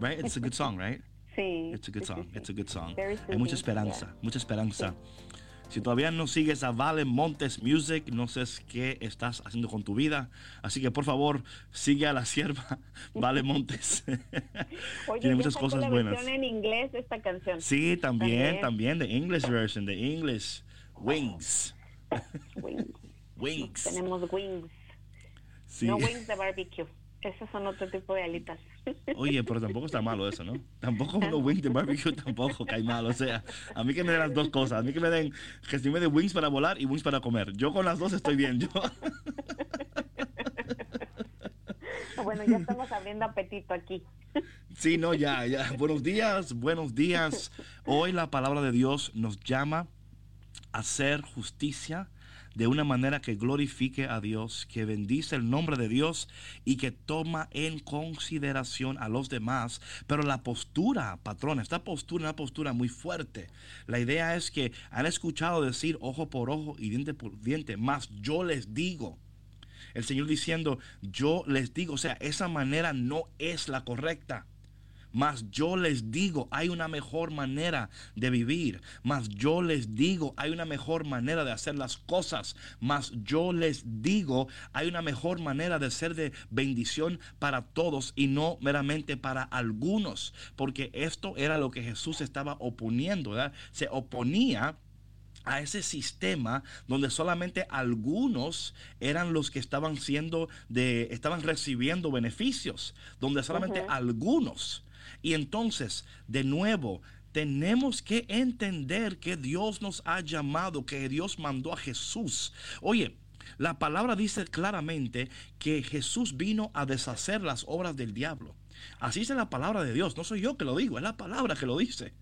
Right? 0.00 0.18
It's 0.18 0.36
a 0.36 0.40
good 0.40 0.54
song, 0.54 0.76
right? 0.78 1.00
Sí. 1.36 1.70
It's 1.74 1.86
a 1.86 1.90
good 1.90 2.06
song. 2.06 2.26
It's 2.34 2.48
a 2.48 2.54
good 2.54 2.70
song. 2.70 2.94
Hay 3.28 3.36
mucha 3.36 3.54
esperanza, 3.54 4.14
mucha 4.22 4.38
esperanza. 4.38 4.94
Si 5.68 5.82
todavía 5.82 6.10
no 6.10 6.26
sigues 6.26 6.62
a 6.64 6.70
Vale 6.70 7.04
Montes 7.04 7.62
Music, 7.62 8.08
no 8.10 8.26
sé 8.26 8.44
qué 8.66 8.96
estás 9.02 9.42
haciendo 9.44 9.68
con 9.68 9.82
tu 9.82 9.94
vida. 9.94 10.30
Así 10.62 10.80
que 10.80 10.90
por 10.90 11.04
favor, 11.04 11.42
sigue 11.72 12.06
a 12.06 12.14
la 12.14 12.24
sierva 12.24 12.78
Vale 13.14 13.42
Montes. 13.42 14.02
Oye, 15.08 15.20
Tiene 15.20 15.36
muchas 15.36 15.58
cosas 15.58 15.80
la 15.82 15.90
buenas. 15.90 16.26
en 16.26 16.42
inglés 16.42 16.90
de 16.92 17.00
esta 17.00 17.20
canción. 17.20 17.60
Sí, 17.60 17.98
también, 17.98 18.60
También. 18.60 18.98
the 18.98 19.14
English 19.14 19.46
version, 19.46 19.84
the 19.84 19.92
English 19.92 20.62
Wings. 20.98 21.74
Wings. 22.62 22.86
Wings. 23.36 23.84
Tenemos 23.84 24.32
wings. 24.32 24.70
Sí. 25.66 25.86
No 25.86 25.96
wings 25.96 26.26
de 26.26 26.34
barbecue. 26.34 26.86
Esos 27.20 27.50
son 27.50 27.66
otro 27.66 27.90
tipo 27.90 28.14
de 28.14 28.22
alitas. 28.22 28.58
Oye, 29.16 29.42
pero 29.42 29.60
tampoco 29.60 29.86
está 29.86 30.00
malo 30.02 30.28
eso, 30.28 30.44
¿no? 30.44 30.54
Tampoco 30.80 31.18
unos 31.18 31.42
wings 31.42 31.62
de 31.62 31.68
barbecue 31.68 32.12
tampoco 32.12 32.64
cae 32.64 32.82
mal. 32.82 33.06
O 33.06 33.12
sea, 33.12 33.42
a 33.74 33.82
mí 33.84 33.94
que 33.94 34.04
me 34.04 34.12
den 34.12 34.20
las 34.20 34.34
dos 34.34 34.48
cosas. 34.50 34.80
A 34.80 34.82
mí 34.82 34.92
que 34.92 35.00
me 35.00 35.10
den, 35.10 35.32
que 35.68 35.78
si 35.78 35.90
me 35.90 36.00
den 36.00 36.14
wings 36.14 36.32
para 36.32 36.48
volar 36.48 36.80
y 36.80 36.86
wings 36.86 37.02
para 37.02 37.20
comer. 37.20 37.52
Yo 37.52 37.72
con 37.72 37.84
las 37.84 37.98
dos 37.98 38.12
estoy 38.12 38.36
bien. 38.36 38.60
Yo. 38.60 38.68
bueno, 42.24 42.44
ya 42.44 42.58
estamos 42.58 42.90
abriendo 42.92 43.24
apetito 43.24 43.74
aquí. 43.74 44.02
Sí, 44.76 44.98
no, 44.98 45.14
ya, 45.14 45.46
ya. 45.46 45.72
Buenos 45.78 46.02
días, 46.02 46.52
buenos 46.52 46.94
días. 46.94 47.50
Hoy 47.86 48.12
la 48.12 48.30
palabra 48.30 48.60
de 48.62 48.72
Dios 48.72 49.12
nos 49.14 49.40
llama 49.40 49.86
a 50.72 50.78
hacer 50.80 51.22
justicia 51.22 52.08
de 52.56 52.66
una 52.66 52.84
manera 52.84 53.20
que 53.20 53.34
glorifique 53.34 54.06
a 54.06 54.18
Dios, 54.20 54.66
que 54.66 54.86
bendice 54.86 55.36
el 55.36 55.50
nombre 55.50 55.76
de 55.76 55.88
Dios 55.88 56.26
y 56.64 56.76
que 56.76 56.90
toma 56.90 57.48
en 57.52 57.78
consideración 57.78 58.96
a 58.98 59.10
los 59.10 59.28
demás. 59.28 59.82
Pero 60.06 60.22
la 60.22 60.42
postura, 60.42 61.18
patrón, 61.22 61.60
esta 61.60 61.84
postura 61.84 62.22
es 62.22 62.30
una 62.30 62.36
postura 62.36 62.72
muy 62.72 62.88
fuerte. 62.88 63.48
La 63.86 64.00
idea 64.00 64.36
es 64.36 64.50
que 64.50 64.72
han 64.90 65.04
escuchado 65.04 65.60
decir 65.60 65.98
ojo 66.00 66.30
por 66.30 66.48
ojo 66.48 66.76
y 66.78 66.88
diente 66.88 67.12
por 67.12 67.38
diente, 67.42 67.76
más 67.76 68.08
yo 68.22 68.42
les 68.42 68.72
digo. 68.72 69.18
El 69.92 70.04
Señor 70.04 70.26
diciendo, 70.26 70.78
yo 71.02 71.44
les 71.46 71.74
digo, 71.74 71.94
o 71.94 71.98
sea, 71.98 72.14
esa 72.20 72.48
manera 72.48 72.94
no 72.94 73.24
es 73.38 73.68
la 73.68 73.84
correcta. 73.84 74.46
Mas 75.16 75.50
yo 75.50 75.78
les 75.78 76.10
digo, 76.10 76.46
hay 76.50 76.68
una 76.68 76.88
mejor 76.88 77.30
manera 77.30 77.88
de 78.16 78.28
vivir. 78.28 78.82
Mas 79.02 79.30
yo 79.30 79.62
les 79.62 79.94
digo, 79.94 80.34
hay 80.36 80.50
una 80.50 80.66
mejor 80.66 81.06
manera 81.06 81.42
de 81.42 81.52
hacer 81.52 81.74
las 81.74 81.96
cosas. 81.96 82.54
Mas 82.80 83.12
yo 83.24 83.54
les 83.54 84.02
digo, 84.02 84.48
hay 84.74 84.88
una 84.88 85.00
mejor 85.00 85.40
manera 85.40 85.78
de 85.78 85.90
ser 85.90 86.14
de 86.14 86.32
bendición 86.50 87.18
para 87.38 87.62
todos 87.62 88.12
y 88.14 88.26
no 88.26 88.58
meramente 88.60 89.16
para 89.16 89.42
algunos. 89.42 90.34
Porque 90.54 90.90
esto 90.92 91.32
era 91.38 91.56
lo 91.56 91.70
que 91.70 91.82
Jesús 91.82 92.20
estaba 92.20 92.58
oponiendo, 92.58 93.30
¿verdad? 93.30 93.54
Se 93.72 93.88
oponía 93.90 94.76
a 95.46 95.60
ese 95.62 95.82
sistema 95.82 96.62
donde 96.88 97.08
solamente 97.08 97.66
algunos 97.70 98.74
eran 99.00 99.32
los 99.32 99.50
que 99.50 99.60
estaban 99.60 99.96
siendo 99.96 100.50
de 100.68 101.08
estaban 101.10 101.42
recibiendo 101.42 102.10
beneficios, 102.10 102.94
donde 103.18 103.42
solamente 103.42 103.82
algunos. 103.88 104.82
Y 105.22 105.34
entonces, 105.34 106.04
de 106.28 106.44
nuevo, 106.44 107.02
tenemos 107.32 108.00
que 108.00 108.24
entender 108.28 109.18
que 109.18 109.36
Dios 109.36 109.82
nos 109.82 110.02
ha 110.06 110.20
llamado, 110.20 110.86
que 110.86 111.08
Dios 111.08 111.38
mandó 111.38 111.72
a 111.72 111.76
Jesús. 111.76 112.52
Oye, 112.80 113.16
la 113.58 113.78
palabra 113.78 114.16
dice 114.16 114.44
claramente 114.46 115.28
que 115.58 115.82
Jesús 115.82 116.36
vino 116.36 116.70
a 116.74 116.86
deshacer 116.86 117.42
las 117.42 117.64
obras 117.68 117.96
del 117.96 118.14
diablo. 118.14 118.54
Así 119.00 119.20
dice 119.20 119.34
la 119.34 119.50
palabra 119.50 119.82
de 119.82 119.92
Dios. 119.92 120.16
No 120.16 120.24
soy 120.24 120.40
yo 120.40 120.56
que 120.56 120.64
lo 120.64 120.76
digo, 120.76 120.98
es 120.98 121.02
la 121.02 121.16
palabra 121.16 121.56
que 121.56 121.66
lo 121.66 121.76
dice. 121.76 122.12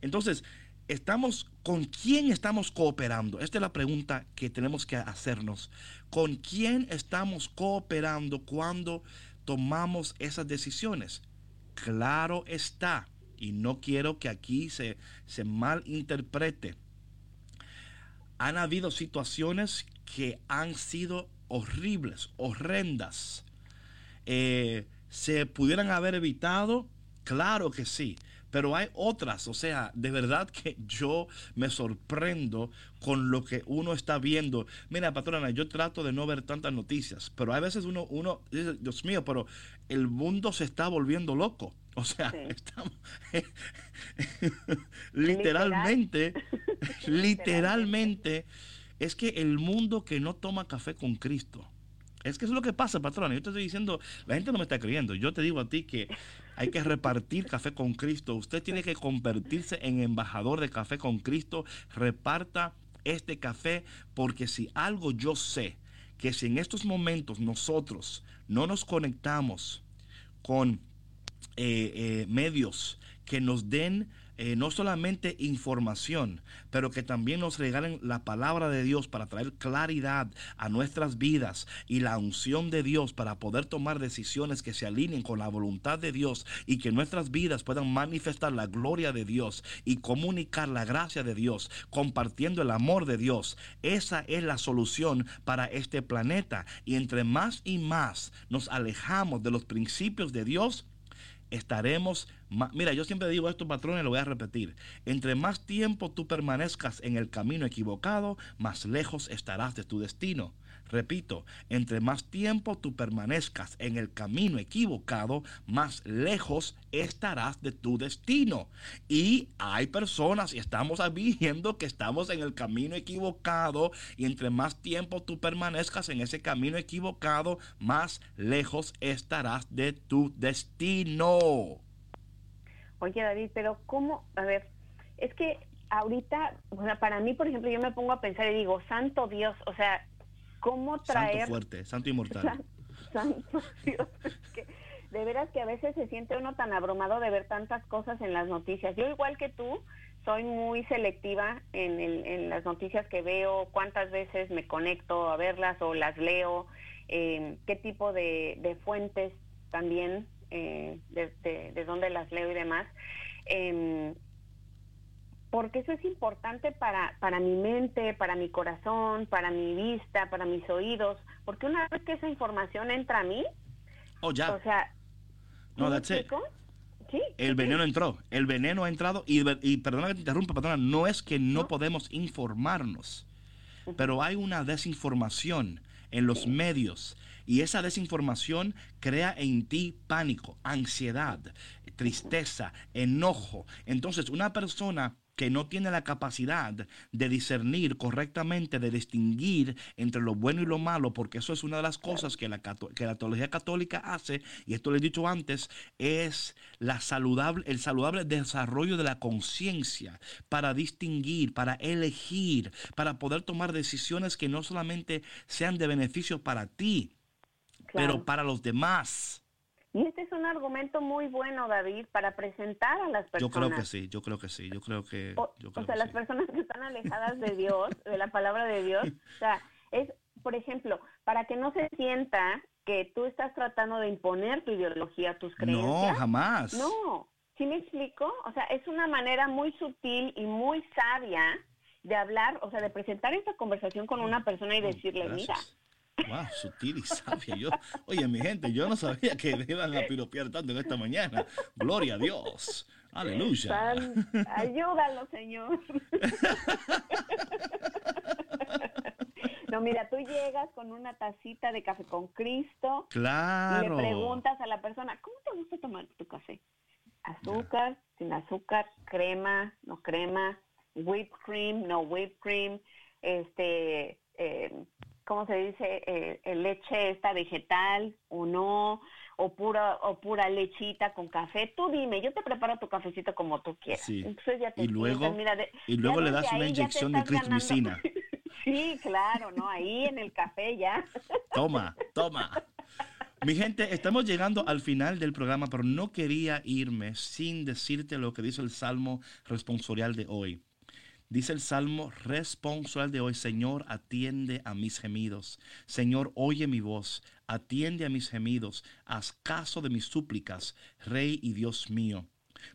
Entonces, 0.00 0.44
estamos 0.88 1.50
con 1.62 1.84
quién 1.84 2.30
estamos 2.30 2.70
cooperando. 2.70 3.40
Esta 3.40 3.58
es 3.58 3.62
la 3.62 3.72
pregunta 3.72 4.26
que 4.34 4.50
tenemos 4.50 4.86
que 4.86 4.96
hacernos. 4.96 5.70
¿Con 6.10 6.36
quién 6.36 6.86
estamos 6.90 7.48
cooperando 7.48 8.40
cuando 8.40 9.02
tomamos 9.44 10.14
esas 10.18 10.46
decisiones? 10.46 11.22
Claro 11.76 12.42
está, 12.46 13.06
y 13.36 13.52
no 13.52 13.80
quiero 13.80 14.18
que 14.18 14.28
aquí 14.28 14.70
se, 14.70 14.96
se 15.26 15.44
malinterprete. 15.44 16.74
Han 18.38 18.56
habido 18.56 18.90
situaciones 18.90 19.86
que 20.04 20.40
han 20.48 20.74
sido 20.74 21.28
horribles, 21.48 22.30
horrendas. 22.36 23.44
Eh, 24.24 24.88
¿Se 25.10 25.46
pudieran 25.46 25.90
haber 25.90 26.14
evitado? 26.14 26.88
Claro 27.24 27.70
que 27.70 27.84
sí. 27.84 28.16
Pero 28.56 28.74
hay 28.74 28.88
otras, 28.94 29.48
o 29.48 29.52
sea, 29.52 29.90
de 29.92 30.10
verdad 30.10 30.48
que 30.48 30.78
yo 30.86 31.28
me 31.56 31.68
sorprendo 31.68 32.70
con 33.00 33.30
lo 33.30 33.44
que 33.44 33.62
uno 33.66 33.92
está 33.92 34.18
viendo. 34.18 34.66
Mira, 34.88 35.12
patrona, 35.12 35.50
yo 35.50 35.68
trato 35.68 36.02
de 36.02 36.14
no 36.14 36.26
ver 36.26 36.40
tantas 36.40 36.72
noticias, 36.72 37.30
pero 37.36 37.52
hay 37.52 37.60
veces 37.60 37.84
uno, 37.84 38.06
uno 38.08 38.40
dice, 38.50 38.72
Dios 38.80 39.04
mío, 39.04 39.26
pero 39.26 39.46
el 39.90 40.08
mundo 40.08 40.54
se 40.54 40.64
está 40.64 40.88
volviendo 40.88 41.36
loco. 41.36 41.74
O 41.96 42.04
sea, 42.06 42.30
Sí. 42.30 42.38
estamos 42.48 42.92
literalmente, 45.12 46.32
literalmente, 47.06 48.46
es 48.98 49.14
que 49.16 49.28
el 49.36 49.58
mundo 49.58 50.02
que 50.06 50.18
no 50.18 50.34
toma 50.34 50.66
café 50.66 50.96
con 50.96 51.16
Cristo, 51.16 51.68
es 52.24 52.38
que 52.38 52.46
eso 52.46 52.54
es 52.54 52.56
lo 52.56 52.62
que 52.62 52.72
pasa, 52.72 53.00
patrón. 53.00 53.34
Yo 53.34 53.42
te 53.42 53.50
estoy 53.50 53.64
diciendo, 53.64 54.00
la 54.24 54.34
gente 54.34 54.50
no 54.50 54.56
me 54.56 54.62
está 54.62 54.78
creyendo. 54.78 55.14
Yo 55.14 55.34
te 55.34 55.42
digo 55.42 55.60
a 55.60 55.68
ti 55.68 55.82
que 55.82 56.08
hay 56.56 56.70
que 56.70 56.82
repartir 56.82 57.46
café 57.46 57.72
con 57.72 57.94
Cristo. 57.94 58.34
Usted 58.34 58.62
tiene 58.62 58.82
que 58.82 58.94
convertirse 58.94 59.78
en 59.82 60.00
embajador 60.00 60.60
de 60.60 60.70
café 60.70 60.96
con 60.98 61.18
Cristo. 61.18 61.64
Reparta 61.94 62.74
este 63.04 63.38
café 63.38 63.84
porque 64.14 64.48
si 64.48 64.70
algo 64.74 65.12
yo 65.12 65.36
sé, 65.36 65.76
que 66.18 66.32
si 66.32 66.46
en 66.46 66.58
estos 66.58 66.84
momentos 66.84 67.38
nosotros 67.40 68.24
no 68.48 68.66
nos 68.66 68.84
conectamos 68.84 69.84
con 70.42 70.80
eh, 71.56 71.92
eh, 71.94 72.26
medios 72.28 72.98
que 73.26 73.40
nos 73.40 73.68
den 73.68 74.08
eh, 74.38 74.56
no 74.56 74.70
solamente 74.70 75.36
información, 75.38 76.42
pero 76.70 76.90
que 76.90 77.02
también 77.02 77.40
nos 77.40 77.58
regalen 77.58 77.98
la 78.02 78.24
palabra 78.24 78.68
de 78.68 78.82
Dios 78.82 79.08
para 79.08 79.28
traer 79.28 79.52
claridad 79.54 80.30
a 80.56 80.68
nuestras 80.68 81.18
vidas 81.18 81.66
y 81.86 82.00
la 82.00 82.18
unción 82.18 82.70
de 82.70 82.82
Dios 82.82 83.12
para 83.12 83.38
poder 83.38 83.66
tomar 83.66 83.98
decisiones 83.98 84.62
que 84.62 84.74
se 84.74 84.86
alineen 84.86 85.22
con 85.22 85.38
la 85.38 85.48
voluntad 85.48 85.98
de 85.98 86.12
Dios 86.12 86.46
y 86.66 86.78
que 86.78 86.92
nuestras 86.92 87.30
vidas 87.30 87.62
puedan 87.62 87.92
manifestar 87.92 88.52
la 88.52 88.66
gloria 88.66 89.12
de 89.12 89.24
Dios 89.24 89.64
y 89.84 89.96
comunicar 89.96 90.68
la 90.68 90.84
gracia 90.84 91.22
de 91.22 91.34
Dios, 91.34 91.70
compartiendo 91.90 92.62
el 92.62 92.70
amor 92.70 93.06
de 93.06 93.16
Dios. 93.16 93.56
Esa 93.82 94.20
es 94.28 94.42
la 94.42 94.58
solución 94.58 95.26
para 95.44 95.66
este 95.66 96.02
planeta. 96.02 96.66
Y 96.84 96.96
entre 96.96 97.24
más 97.24 97.62
y 97.64 97.78
más 97.78 98.32
nos 98.48 98.68
alejamos 98.68 99.42
de 99.42 99.50
los 99.50 99.64
principios 99.64 100.32
de 100.32 100.44
Dios, 100.44 100.86
estaremos 101.50 102.28
ma- 102.48 102.70
Mira, 102.74 102.92
yo 102.92 103.04
siempre 103.04 103.28
digo 103.28 103.48
esto, 103.48 103.66
patrones, 103.68 104.04
lo 104.04 104.10
voy 104.10 104.18
a 104.18 104.24
repetir. 104.24 104.76
Entre 105.04 105.34
más 105.34 105.60
tiempo 105.66 106.10
tú 106.10 106.26
permanezcas 106.26 107.00
en 107.02 107.16
el 107.16 107.30
camino 107.30 107.66
equivocado, 107.66 108.36
más 108.58 108.84
lejos 108.86 109.28
estarás 109.30 109.74
de 109.74 109.84
tu 109.84 109.98
destino. 109.98 110.54
Repito, 110.90 111.44
entre 111.68 112.00
más 112.00 112.24
tiempo 112.24 112.76
tú 112.76 112.94
permanezcas 112.94 113.76
en 113.78 113.96
el 113.96 114.12
camino 114.12 114.58
equivocado, 114.58 115.42
más 115.66 116.04
lejos 116.06 116.76
estarás 116.92 117.60
de 117.62 117.72
tu 117.72 117.98
destino. 117.98 118.68
Y 119.08 119.48
hay 119.58 119.88
personas, 119.88 120.54
y 120.54 120.58
estamos 120.58 121.00
viendo 121.12 121.76
que 121.76 121.86
estamos 121.86 122.30
en 122.30 122.40
el 122.40 122.54
camino 122.54 122.94
equivocado, 122.94 123.90
y 124.16 124.26
entre 124.26 124.50
más 124.50 124.80
tiempo 124.80 125.22
tú 125.22 125.40
permanezcas 125.40 126.08
en 126.08 126.20
ese 126.20 126.40
camino 126.40 126.78
equivocado, 126.78 127.58
más 127.78 128.20
lejos 128.36 128.94
estarás 129.00 129.74
de 129.74 129.92
tu 129.92 130.32
destino. 130.36 131.38
Oye, 132.98 133.22
David, 133.22 133.50
pero 133.52 133.78
¿cómo? 133.86 134.24
A 134.36 134.42
ver, 134.42 134.68
es 135.18 135.34
que 135.34 135.58
ahorita, 135.90 136.54
para 137.00 137.20
mí, 137.20 137.34
por 137.34 137.46
ejemplo, 137.46 137.70
yo 137.70 137.80
me 137.80 137.92
pongo 137.92 138.12
a 138.12 138.20
pensar 138.20 138.46
y 138.50 138.54
digo, 138.54 138.80
santo 138.88 139.28
Dios, 139.28 139.56
o 139.66 139.74
sea, 139.74 140.06
¿cómo 140.60 140.92
Santo 140.98 141.12
traer... 141.12 141.48
fuerte, 141.48 141.84
santo 141.84 142.08
inmortal. 142.08 142.42
San- 142.42 142.64
santo 143.12 143.62
Dios, 143.84 144.08
es 144.24 144.32
que 144.52 144.66
de 145.10 145.24
veras 145.24 145.48
que 145.50 145.60
a 145.60 145.66
veces 145.66 145.94
se 145.94 146.08
siente 146.08 146.36
uno 146.36 146.54
tan 146.56 146.72
abrumado 146.72 147.20
de 147.20 147.30
ver 147.30 147.46
tantas 147.46 147.84
cosas 147.86 148.20
en 148.20 148.32
las 148.32 148.48
noticias. 148.48 148.94
Yo 148.96 149.08
igual 149.08 149.36
que 149.38 149.48
tú, 149.50 149.82
soy 150.24 150.42
muy 150.42 150.84
selectiva 150.86 151.62
en, 151.72 152.00
el- 152.00 152.26
en 152.26 152.48
las 152.50 152.64
noticias 152.64 153.06
que 153.06 153.22
veo, 153.22 153.68
cuántas 153.70 154.10
veces 154.10 154.50
me 154.50 154.66
conecto 154.66 155.28
a 155.30 155.36
verlas 155.36 155.80
o 155.80 155.94
las 155.94 156.16
leo, 156.18 156.66
eh, 157.08 157.56
qué 157.66 157.76
tipo 157.76 158.12
de, 158.12 158.56
de 158.58 158.74
fuentes 158.76 159.32
también, 159.70 160.26
eh, 160.50 160.98
de, 161.10 161.32
de- 161.42 161.72
de 161.72 161.84
dónde 161.84 162.10
las 162.10 162.30
leo 162.32 162.50
y 162.50 162.54
demás. 162.54 162.86
Em, 163.46 164.14
porque 165.50 165.80
eso 165.80 165.92
es 165.92 166.04
importante 166.04 166.72
para, 166.72 167.16
para 167.20 167.40
mi 167.40 167.54
mente, 167.56 168.14
para 168.14 168.34
mi 168.36 168.48
corazón, 168.50 169.26
para 169.26 169.50
mi 169.50 169.74
vista, 169.74 170.28
para 170.30 170.44
mis 170.44 170.68
oídos, 170.68 171.18
porque 171.44 171.66
una 171.66 171.88
vez 171.88 172.02
que 172.02 172.12
esa 172.12 172.28
información 172.28 172.90
entra 172.90 173.20
a 173.20 173.24
mí, 173.24 173.44
Oh, 174.20 174.32
ya. 174.32 174.52
o 174.52 174.60
sea, 174.62 174.92
¿sí 175.74 175.80
No, 175.80 175.90
that's 175.90 176.10
it. 176.10 176.26
Sí. 177.10 177.20
El 177.38 177.54
veneno 177.54 177.84
entró, 177.84 178.18
el 178.30 178.46
veneno 178.46 178.82
ha 178.84 178.88
entrado 178.88 179.22
y, 179.26 179.44
y 179.62 179.76
perdona 179.76 180.08
que 180.08 180.14
te 180.14 180.20
interrumpa, 180.20 180.54
patrona, 180.54 180.76
no 180.76 181.06
es 181.06 181.22
que 181.22 181.38
no 181.38 181.68
podemos 181.68 182.08
informarnos, 182.10 183.26
pero 183.96 184.22
hay 184.22 184.34
una 184.34 184.64
desinformación 184.64 185.80
en 186.10 186.26
los 186.26 186.48
medios 186.48 187.16
y 187.46 187.60
esa 187.60 187.80
desinformación 187.82 188.74
crea 188.98 189.32
en 189.38 189.66
ti 189.66 189.96
pánico, 190.08 190.58
ansiedad, 190.64 191.38
tristeza, 191.94 192.72
enojo. 192.92 193.66
Entonces, 193.84 194.28
una 194.28 194.52
persona 194.52 195.14
que 195.36 195.50
no 195.50 195.66
tiene 195.66 195.90
la 195.90 196.02
capacidad 196.02 196.72
de 197.12 197.28
discernir 197.28 197.96
correctamente, 197.96 198.78
de 198.78 198.90
distinguir 198.90 199.76
entre 199.96 200.22
lo 200.22 200.34
bueno 200.34 200.62
y 200.62 200.66
lo 200.66 200.78
malo, 200.78 201.12
porque 201.12 201.38
eso 201.38 201.52
es 201.52 201.62
una 201.62 201.76
de 201.76 201.82
las 201.82 201.98
cosas 201.98 202.36
que 202.36 202.48
la, 202.48 202.58
que 202.58 203.04
la 203.06 203.16
teología 203.16 203.48
católica 203.50 203.98
hace, 203.98 204.42
y 204.64 204.74
esto 204.74 204.90
lo 204.90 204.96
he 204.96 205.00
dicho 205.00 205.28
antes, 205.28 205.70
es 205.98 206.56
la 206.78 207.00
saludable, 207.00 207.64
el 207.66 207.78
saludable 207.78 208.24
desarrollo 208.24 208.96
de 208.96 209.04
la 209.04 209.18
conciencia 209.18 210.20
para 210.48 210.74
distinguir, 210.74 211.52
para 211.54 211.74
elegir, 211.74 212.72
para 212.94 213.18
poder 213.18 213.42
tomar 213.42 213.72
decisiones 213.72 214.36
que 214.36 214.48
no 214.48 214.62
solamente 214.62 215.22
sean 215.46 215.76
de 215.78 215.86
beneficio 215.86 216.42
para 216.42 216.66
ti, 216.66 217.12
Claro. 217.86 218.14
pero 218.14 218.24
para 218.24 218.42
los 218.42 218.62
demás. 218.62 219.42
Y 219.96 220.06
este 220.06 220.22
es 220.22 220.32
un 220.32 220.44
argumento 220.44 221.00
muy 221.00 221.26
bueno, 221.28 221.68
David, 221.68 222.06
para 222.12 222.36
presentar 222.36 223.00
a 223.00 223.08
las 223.08 223.24
Yo 223.26 223.30
personas. 223.30 223.68
creo 223.68 223.78
que 223.78 223.84
sí, 223.86 224.08
yo 224.10 224.20
creo 224.20 224.38
que 224.38 224.48
sí, 224.50 224.68
yo 224.70 224.80
creo 224.82 225.02
que... 225.04 225.32
O, 225.36 225.54
yo 225.58 225.70
sea, 225.70 225.86
que 225.86 225.96
las 225.96 226.08
sí. 226.08 226.12
personas 226.14 226.46
que 226.52 226.60
están 226.60 226.82
alejadas 226.82 227.40
de 227.40 227.56
Dios, 227.56 227.88
de 228.04 228.18
la 228.18 228.26
palabra 228.28 228.66
de 228.66 228.82
Dios, 228.84 229.06
o 229.06 229.38
sea, 229.38 229.60
es, 229.92 230.12
por 230.42 230.54
ejemplo, 230.54 231.00
para 231.24 231.46
que 231.46 231.56
no 231.56 231.72
se 231.72 231.88
sienta 231.96 232.62
que 232.84 233.10
tú 233.14 233.24
estás 233.24 233.54
tratando 233.54 233.98
de 233.98 234.08
imponer 234.08 234.64
tu 234.64 234.72
ideología, 234.72 235.38
tus 235.38 235.52
No, 235.52 235.56
creencias. 235.64 236.18
jamás. 236.18 236.74
No, 236.74 237.28
¿sí 237.56 237.64
me 237.64 237.76
explico? 237.76 238.30
O 238.44 238.52
sea, 238.52 238.64
es 238.64 238.86
una 238.86 239.06
manera 239.06 239.48
muy 239.48 239.72
sutil 239.78 240.32
y 240.36 240.44
muy 240.44 240.84
sabia 240.94 241.42
de 242.02 242.14
hablar, 242.16 242.58
o 242.60 242.70
sea, 242.70 242.80
de 242.82 242.90
presentar 242.90 243.32
esta 243.32 243.54
conversación 243.54 244.06
con 244.06 244.20
una 244.20 244.44
persona 244.44 244.76
y 244.76 244.82
decirle, 244.82 245.28
mira. 245.30 245.54
Wow, 246.28 246.46
sutil 246.60 246.98
y 246.98 247.02
sabia. 247.02 247.56
Yo, 247.56 247.70
oye, 248.06 248.26
mi 248.26 248.40
gente, 248.40 248.72
yo 248.72 248.88
no 248.88 248.96
sabía 248.96 249.36
que 249.36 249.50
iban 249.68 249.94
a 249.96 250.06
piropear 250.06 250.50
tanto 250.50 250.72
en 250.72 250.78
esta 250.78 250.96
mañana. 250.96 251.44
Gloria 251.74 252.14
a 252.14 252.18
Dios. 252.18 252.88
Aleluya. 253.12 253.68
San- 253.68 254.26
ayúdalo, 254.56 255.26
Señor. 255.30 255.78
No, 259.68 259.80
mira, 259.80 260.08
tú 260.08 260.16
llegas 260.16 260.70
con 260.74 260.90
una 260.92 261.14
tacita 261.14 261.72
de 261.72 261.82
café 261.82 262.04
con 262.04 262.28
Cristo 262.28 263.06
y 263.10 263.14
Claro. 263.14 263.96
le 263.96 264.02
preguntas 264.02 264.58
a 264.60 264.66
la 264.66 264.80
persona, 264.80 265.18
¿cómo 265.20 265.36
te 265.44 265.56
gusta 265.56 265.76
tomar 265.78 266.06
tu 266.16 266.26
café? 266.26 266.60
Azúcar, 267.24 267.98
sin 268.16 268.32
azúcar, 268.32 268.86
crema, 269.04 269.74
no 269.82 270.00
crema, 270.00 270.58
whipped 270.94 271.32
cream, 271.44 271.86
no 271.86 272.00
whipped 272.00 272.38
cream, 272.38 272.80
este, 273.22 274.20
eh, 274.38 274.72
¿cómo 275.26 275.44
se 275.46 275.54
dice? 275.56 276.02
Eh, 276.06 276.40
eh, 276.44 276.54
leche 276.54 277.10
esta 277.10 277.32
vegetal 277.32 278.14
o 278.28 278.46
no, 278.46 279.00
o 279.36 279.54
pura, 279.54 279.96
o 280.02 280.18
pura 280.20 280.48
lechita 280.48 281.12
con 281.12 281.28
café. 281.28 281.72
Tú 281.76 281.90
dime, 281.90 282.22
yo 282.22 282.32
te 282.32 282.42
preparo 282.42 282.78
tu 282.78 282.88
cafecito 282.88 283.34
como 283.34 283.60
tú 283.60 283.76
quieras. 283.76 284.04
Sí. 284.06 284.22
Entonces 284.24 284.60
ya 284.60 284.70
te 284.70 284.84
Y 284.84 284.88
luego- 284.88 285.30
mira, 285.32 285.54
de- 285.56 285.70
y 285.86 285.96
luego 285.96 286.20
le 286.22 286.30
das 286.30 286.50
una 286.52 286.68
inyección 286.68 287.12
de 287.12 287.22
clindamicina. 287.24 288.00
Sí, 288.64 288.98
claro, 289.00 289.52
¿no? 289.52 289.68
Ahí 289.68 290.06
en 290.06 290.18
el 290.18 290.32
café 290.32 290.76
ya. 290.76 291.04
Toma, 291.54 291.94
toma. 292.12 292.50
Mi 293.46 293.54
gente, 293.54 293.94
estamos 293.94 294.24
llegando 294.24 294.64
al 294.66 294.80
final 294.80 295.20
del 295.20 295.32
programa, 295.32 295.68
pero 295.68 295.84
no 295.84 296.10
quería 296.10 296.62
irme 296.64 297.14
sin 297.14 297.64
decirte 297.64 298.18
lo 298.18 298.32
que 298.32 298.42
dice 298.42 298.62
el 298.62 298.70
Salmo 298.70 299.20
responsorial 299.44 300.16
de 300.16 300.26
hoy. 300.28 300.62
Dice 301.28 301.52
el 301.52 301.60
Salmo 301.60 302.12
responsorial 302.22 303.10
de 303.10 303.20
hoy, 303.20 303.34
Señor, 303.34 303.84
atiende 303.88 304.62
a 304.64 304.74
mis 304.74 305.00
gemidos. 305.00 305.58
Señor, 305.86 306.30
oye 306.36 306.68
mi 306.68 306.80
voz, 306.80 307.20
atiende 307.48 308.04
a 308.04 308.08
mis 308.08 308.28
gemidos, 308.28 308.84
haz 309.04 309.32
caso 309.42 309.82
de 309.82 309.90
mis 309.90 310.04
súplicas, 310.04 310.76
Rey 311.04 311.40
y 311.42 311.52
Dios 311.52 311.90
mío. 311.90 312.26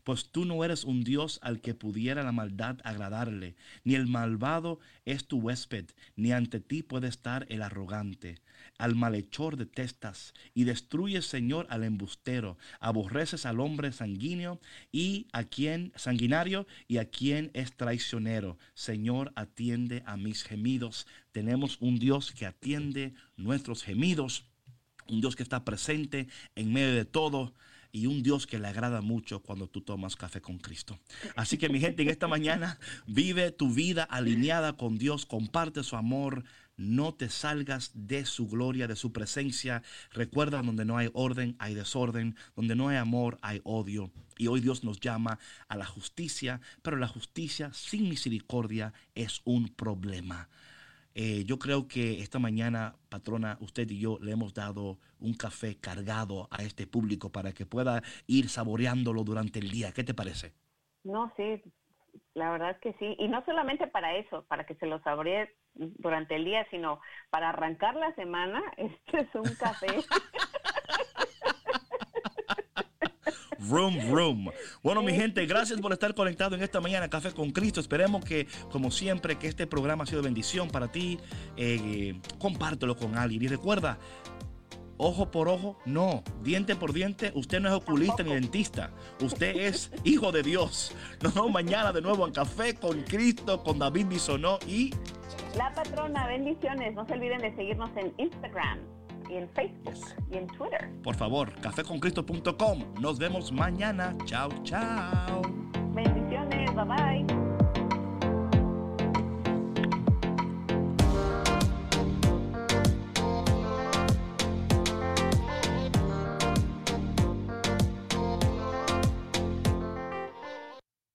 Pues 0.03 0.29
tú 0.29 0.43
no 0.43 0.63
eres 0.65 0.83
un 0.83 1.03
Dios 1.03 1.39
al 1.41 1.61
que 1.61 1.75
pudiera 1.75 2.23
la 2.23 2.33
maldad 2.33 2.79
agradarle, 2.83 3.55
ni 3.85 3.95
el 3.95 4.07
malvado 4.07 4.79
es 5.05 5.25
tu 5.25 5.39
huésped, 5.39 5.85
ni 6.17 6.33
ante 6.33 6.59
ti 6.59 6.83
puede 6.83 7.07
estar 7.07 7.45
el 7.49 7.61
arrogante. 7.61 8.41
Al 8.81 8.95
malhechor 8.95 9.57
detestas 9.57 10.33
y 10.55 10.63
destruyes, 10.63 11.27
Señor, 11.27 11.67
al 11.69 11.83
embustero. 11.83 12.57
Aborreces 12.79 13.45
al 13.45 13.59
hombre 13.59 13.91
sanguíneo 13.91 14.59
y 14.91 15.27
a 15.33 15.43
quien 15.43 15.93
sanguinario 15.95 16.65
y 16.87 16.97
a 16.97 17.05
quien 17.05 17.51
es 17.53 17.77
traicionero. 17.77 18.57
Señor, 18.73 19.33
atiende 19.35 20.01
a 20.07 20.17
mis 20.17 20.41
gemidos. 20.41 21.05
Tenemos 21.31 21.77
un 21.79 21.99
Dios 21.99 22.31
que 22.31 22.47
atiende 22.47 23.13
nuestros 23.37 23.83
gemidos, 23.83 24.45
un 25.07 25.21
Dios 25.21 25.35
que 25.35 25.43
está 25.43 25.63
presente 25.63 26.27
en 26.55 26.73
medio 26.73 26.95
de 26.95 27.05
todo 27.05 27.53
y 27.91 28.07
un 28.07 28.23
Dios 28.23 28.47
que 28.47 28.57
le 28.57 28.67
agrada 28.67 29.01
mucho 29.01 29.41
cuando 29.41 29.67
tú 29.67 29.81
tomas 29.81 30.15
café 30.15 30.41
con 30.41 30.57
Cristo. 30.57 30.97
Así 31.35 31.59
que 31.59 31.69
mi 31.69 31.79
gente, 31.79 32.01
en 32.01 32.09
esta 32.09 32.27
mañana 32.27 32.79
vive 33.05 33.51
tu 33.51 33.71
vida 33.71 34.03
alineada 34.03 34.73
con 34.73 34.97
Dios, 34.97 35.27
comparte 35.27 35.83
su 35.83 35.95
amor, 35.95 36.43
no 36.77 37.13
te 37.13 37.29
salgas 37.29 37.91
de 37.93 38.25
su 38.25 38.47
gloria, 38.47 38.87
de 38.87 38.95
su 38.95 39.11
presencia. 39.11 39.83
Recuerda, 40.11 40.61
donde 40.61 40.85
no 40.85 40.97
hay 40.97 41.09
orden, 41.13 41.55
hay 41.59 41.73
desorden, 41.73 42.35
donde 42.55 42.75
no 42.75 42.89
hay 42.89 42.97
amor, 42.97 43.37
hay 43.41 43.61
odio. 43.63 44.11
Y 44.37 44.47
hoy 44.47 44.61
Dios 44.61 44.83
nos 44.83 44.99
llama 44.99 45.39
a 45.67 45.75
la 45.75 45.85
justicia, 45.85 46.61
pero 46.81 46.97
la 46.97 47.07
justicia 47.07 47.71
sin 47.73 48.09
misericordia 48.09 48.93
es 49.15 49.41
un 49.45 49.69
problema. 49.69 50.49
Eh, 51.13 51.43
yo 51.45 51.59
creo 51.59 51.87
que 51.87 52.21
esta 52.21 52.39
mañana, 52.39 52.95
patrona, 53.09 53.57
usted 53.59 53.89
y 53.89 53.99
yo 53.99 54.17
le 54.21 54.31
hemos 54.31 54.53
dado 54.53 54.97
un 55.19 55.33
café 55.33 55.77
cargado 55.77 56.47
a 56.51 56.63
este 56.63 56.87
público 56.87 57.31
para 57.31 57.51
que 57.51 57.65
pueda 57.65 58.01
ir 58.27 58.49
saboreándolo 58.49 59.23
durante 59.23 59.59
el 59.59 59.69
día. 59.69 59.91
¿Qué 59.91 60.03
te 60.03 60.13
parece? 60.13 60.53
No, 61.03 61.33
sí, 61.35 61.61
la 62.33 62.51
verdad 62.51 62.71
es 62.71 62.77
que 62.79 62.93
sí. 62.93 63.15
Y 63.19 63.27
no 63.27 63.43
solamente 63.45 63.87
para 63.87 64.15
eso, 64.15 64.45
para 64.47 64.65
que 64.65 64.75
se 64.75 64.85
lo 64.85 65.01
saboree 65.03 65.49
durante 65.75 66.35
el 66.35 66.45
día, 66.45 66.65
sino 66.69 66.99
para 67.29 67.49
arrancar 67.49 67.95
la 67.95 68.13
semana, 68.15 68.61
este 68.77 69.19
es 69.21 69.35
un 69.35 69.55
café. 69.55 69.87
Room, 73.69 73.99
room. 74.11 74.51
Bueno, 74.81 75.03
mi 75.03 75.13
gente, 75.13 75.45
gracias 75.45 75.79
por 75.79 75.93
estar 75.93 76.15
conectado 76.15 76.55
en 76.55 76.63
esta 76.63 76.81
mañana 76.81 77.09
Café 77.09 77.31
con 77.31 77.51
Cristo. 77.51 77.79
Esperemos 77.79 78.25
que, 78.25 78.47
como 78.71 78.89
siempre, 78.89 79.37
que 79.37 79.47
este 79.47 79.67
programa 79.67 80.03
ha 80.03 80.07
sido 80.07 80.23
bendición 80.23 80.69
para 80.69 80.91
ti. 80.91 81.19
Eh, 81.57 82.19
compártelo 82.39 82.95
con 82.95 83.17
alguien. 83.17 83.43
Y 83.43 83.47
recuerda, 83.47 83.99
ojo 85.01 85.31
por 85.31 85.49
ojo, 85.49 85.77
no. 85.85 86.23
Diente 86.43 86.75
por 86.75 86.93
diente, 86.93 87.31
usted 87.35 87.59
no 87.59 87.69
es 87.69 87.73
oculista 87.75 88.23
ni 88.23 88.33
dentista. 88.33 88.91
Usted 89.21 89.55
es 89.55 89.91
hijo 90.03 90.31
de 90.31 90.43
Dios. 90.43 90.95
Nos 91.21 91.33
vemos 91.33 91.51
mañana 91.51 91.91
de 91.91 92.01
nuevo 92.01 92.25
en 92.27 92.33
Café 92.33 92.75
con 92.75 93.01
Cristo, 93.01 93.63
con 93.63 93.79
David 93.79 94.05
Bisonó 94.07 94.59
y... 94.67 94.93
La 95.57 95.73
patrona, 95.73 96.27
bendiciones. 96.27 96.93
No 96.93 97.05
se 97.07 97.13
olviden 97.13 97.39
de 97.39 97.53
seguirnos 97.55 97.89
en 97.97 98.13
Instagram 98.17 98.79
y 99.29 99.35
en 99.37 99.49
Facebook 99.49 99.93
Yes. 99.93 100.15
y 100.31 100.37
en 100.37 100.47
Twitter. 100.47 100.89
Por 101.03 101.15
favor, 101.15 101.51
caféconcristo.com. 101.61 102.83
Nos 102.99 103.17
vemos 103.17 103.51
mañana. 103.51 104.15
Chao, 104.25 104.49
chao. 104.63 105.41
Bendiciones, 105.93 106.73
bye 106.75 106.85
bye. 107.25 107.40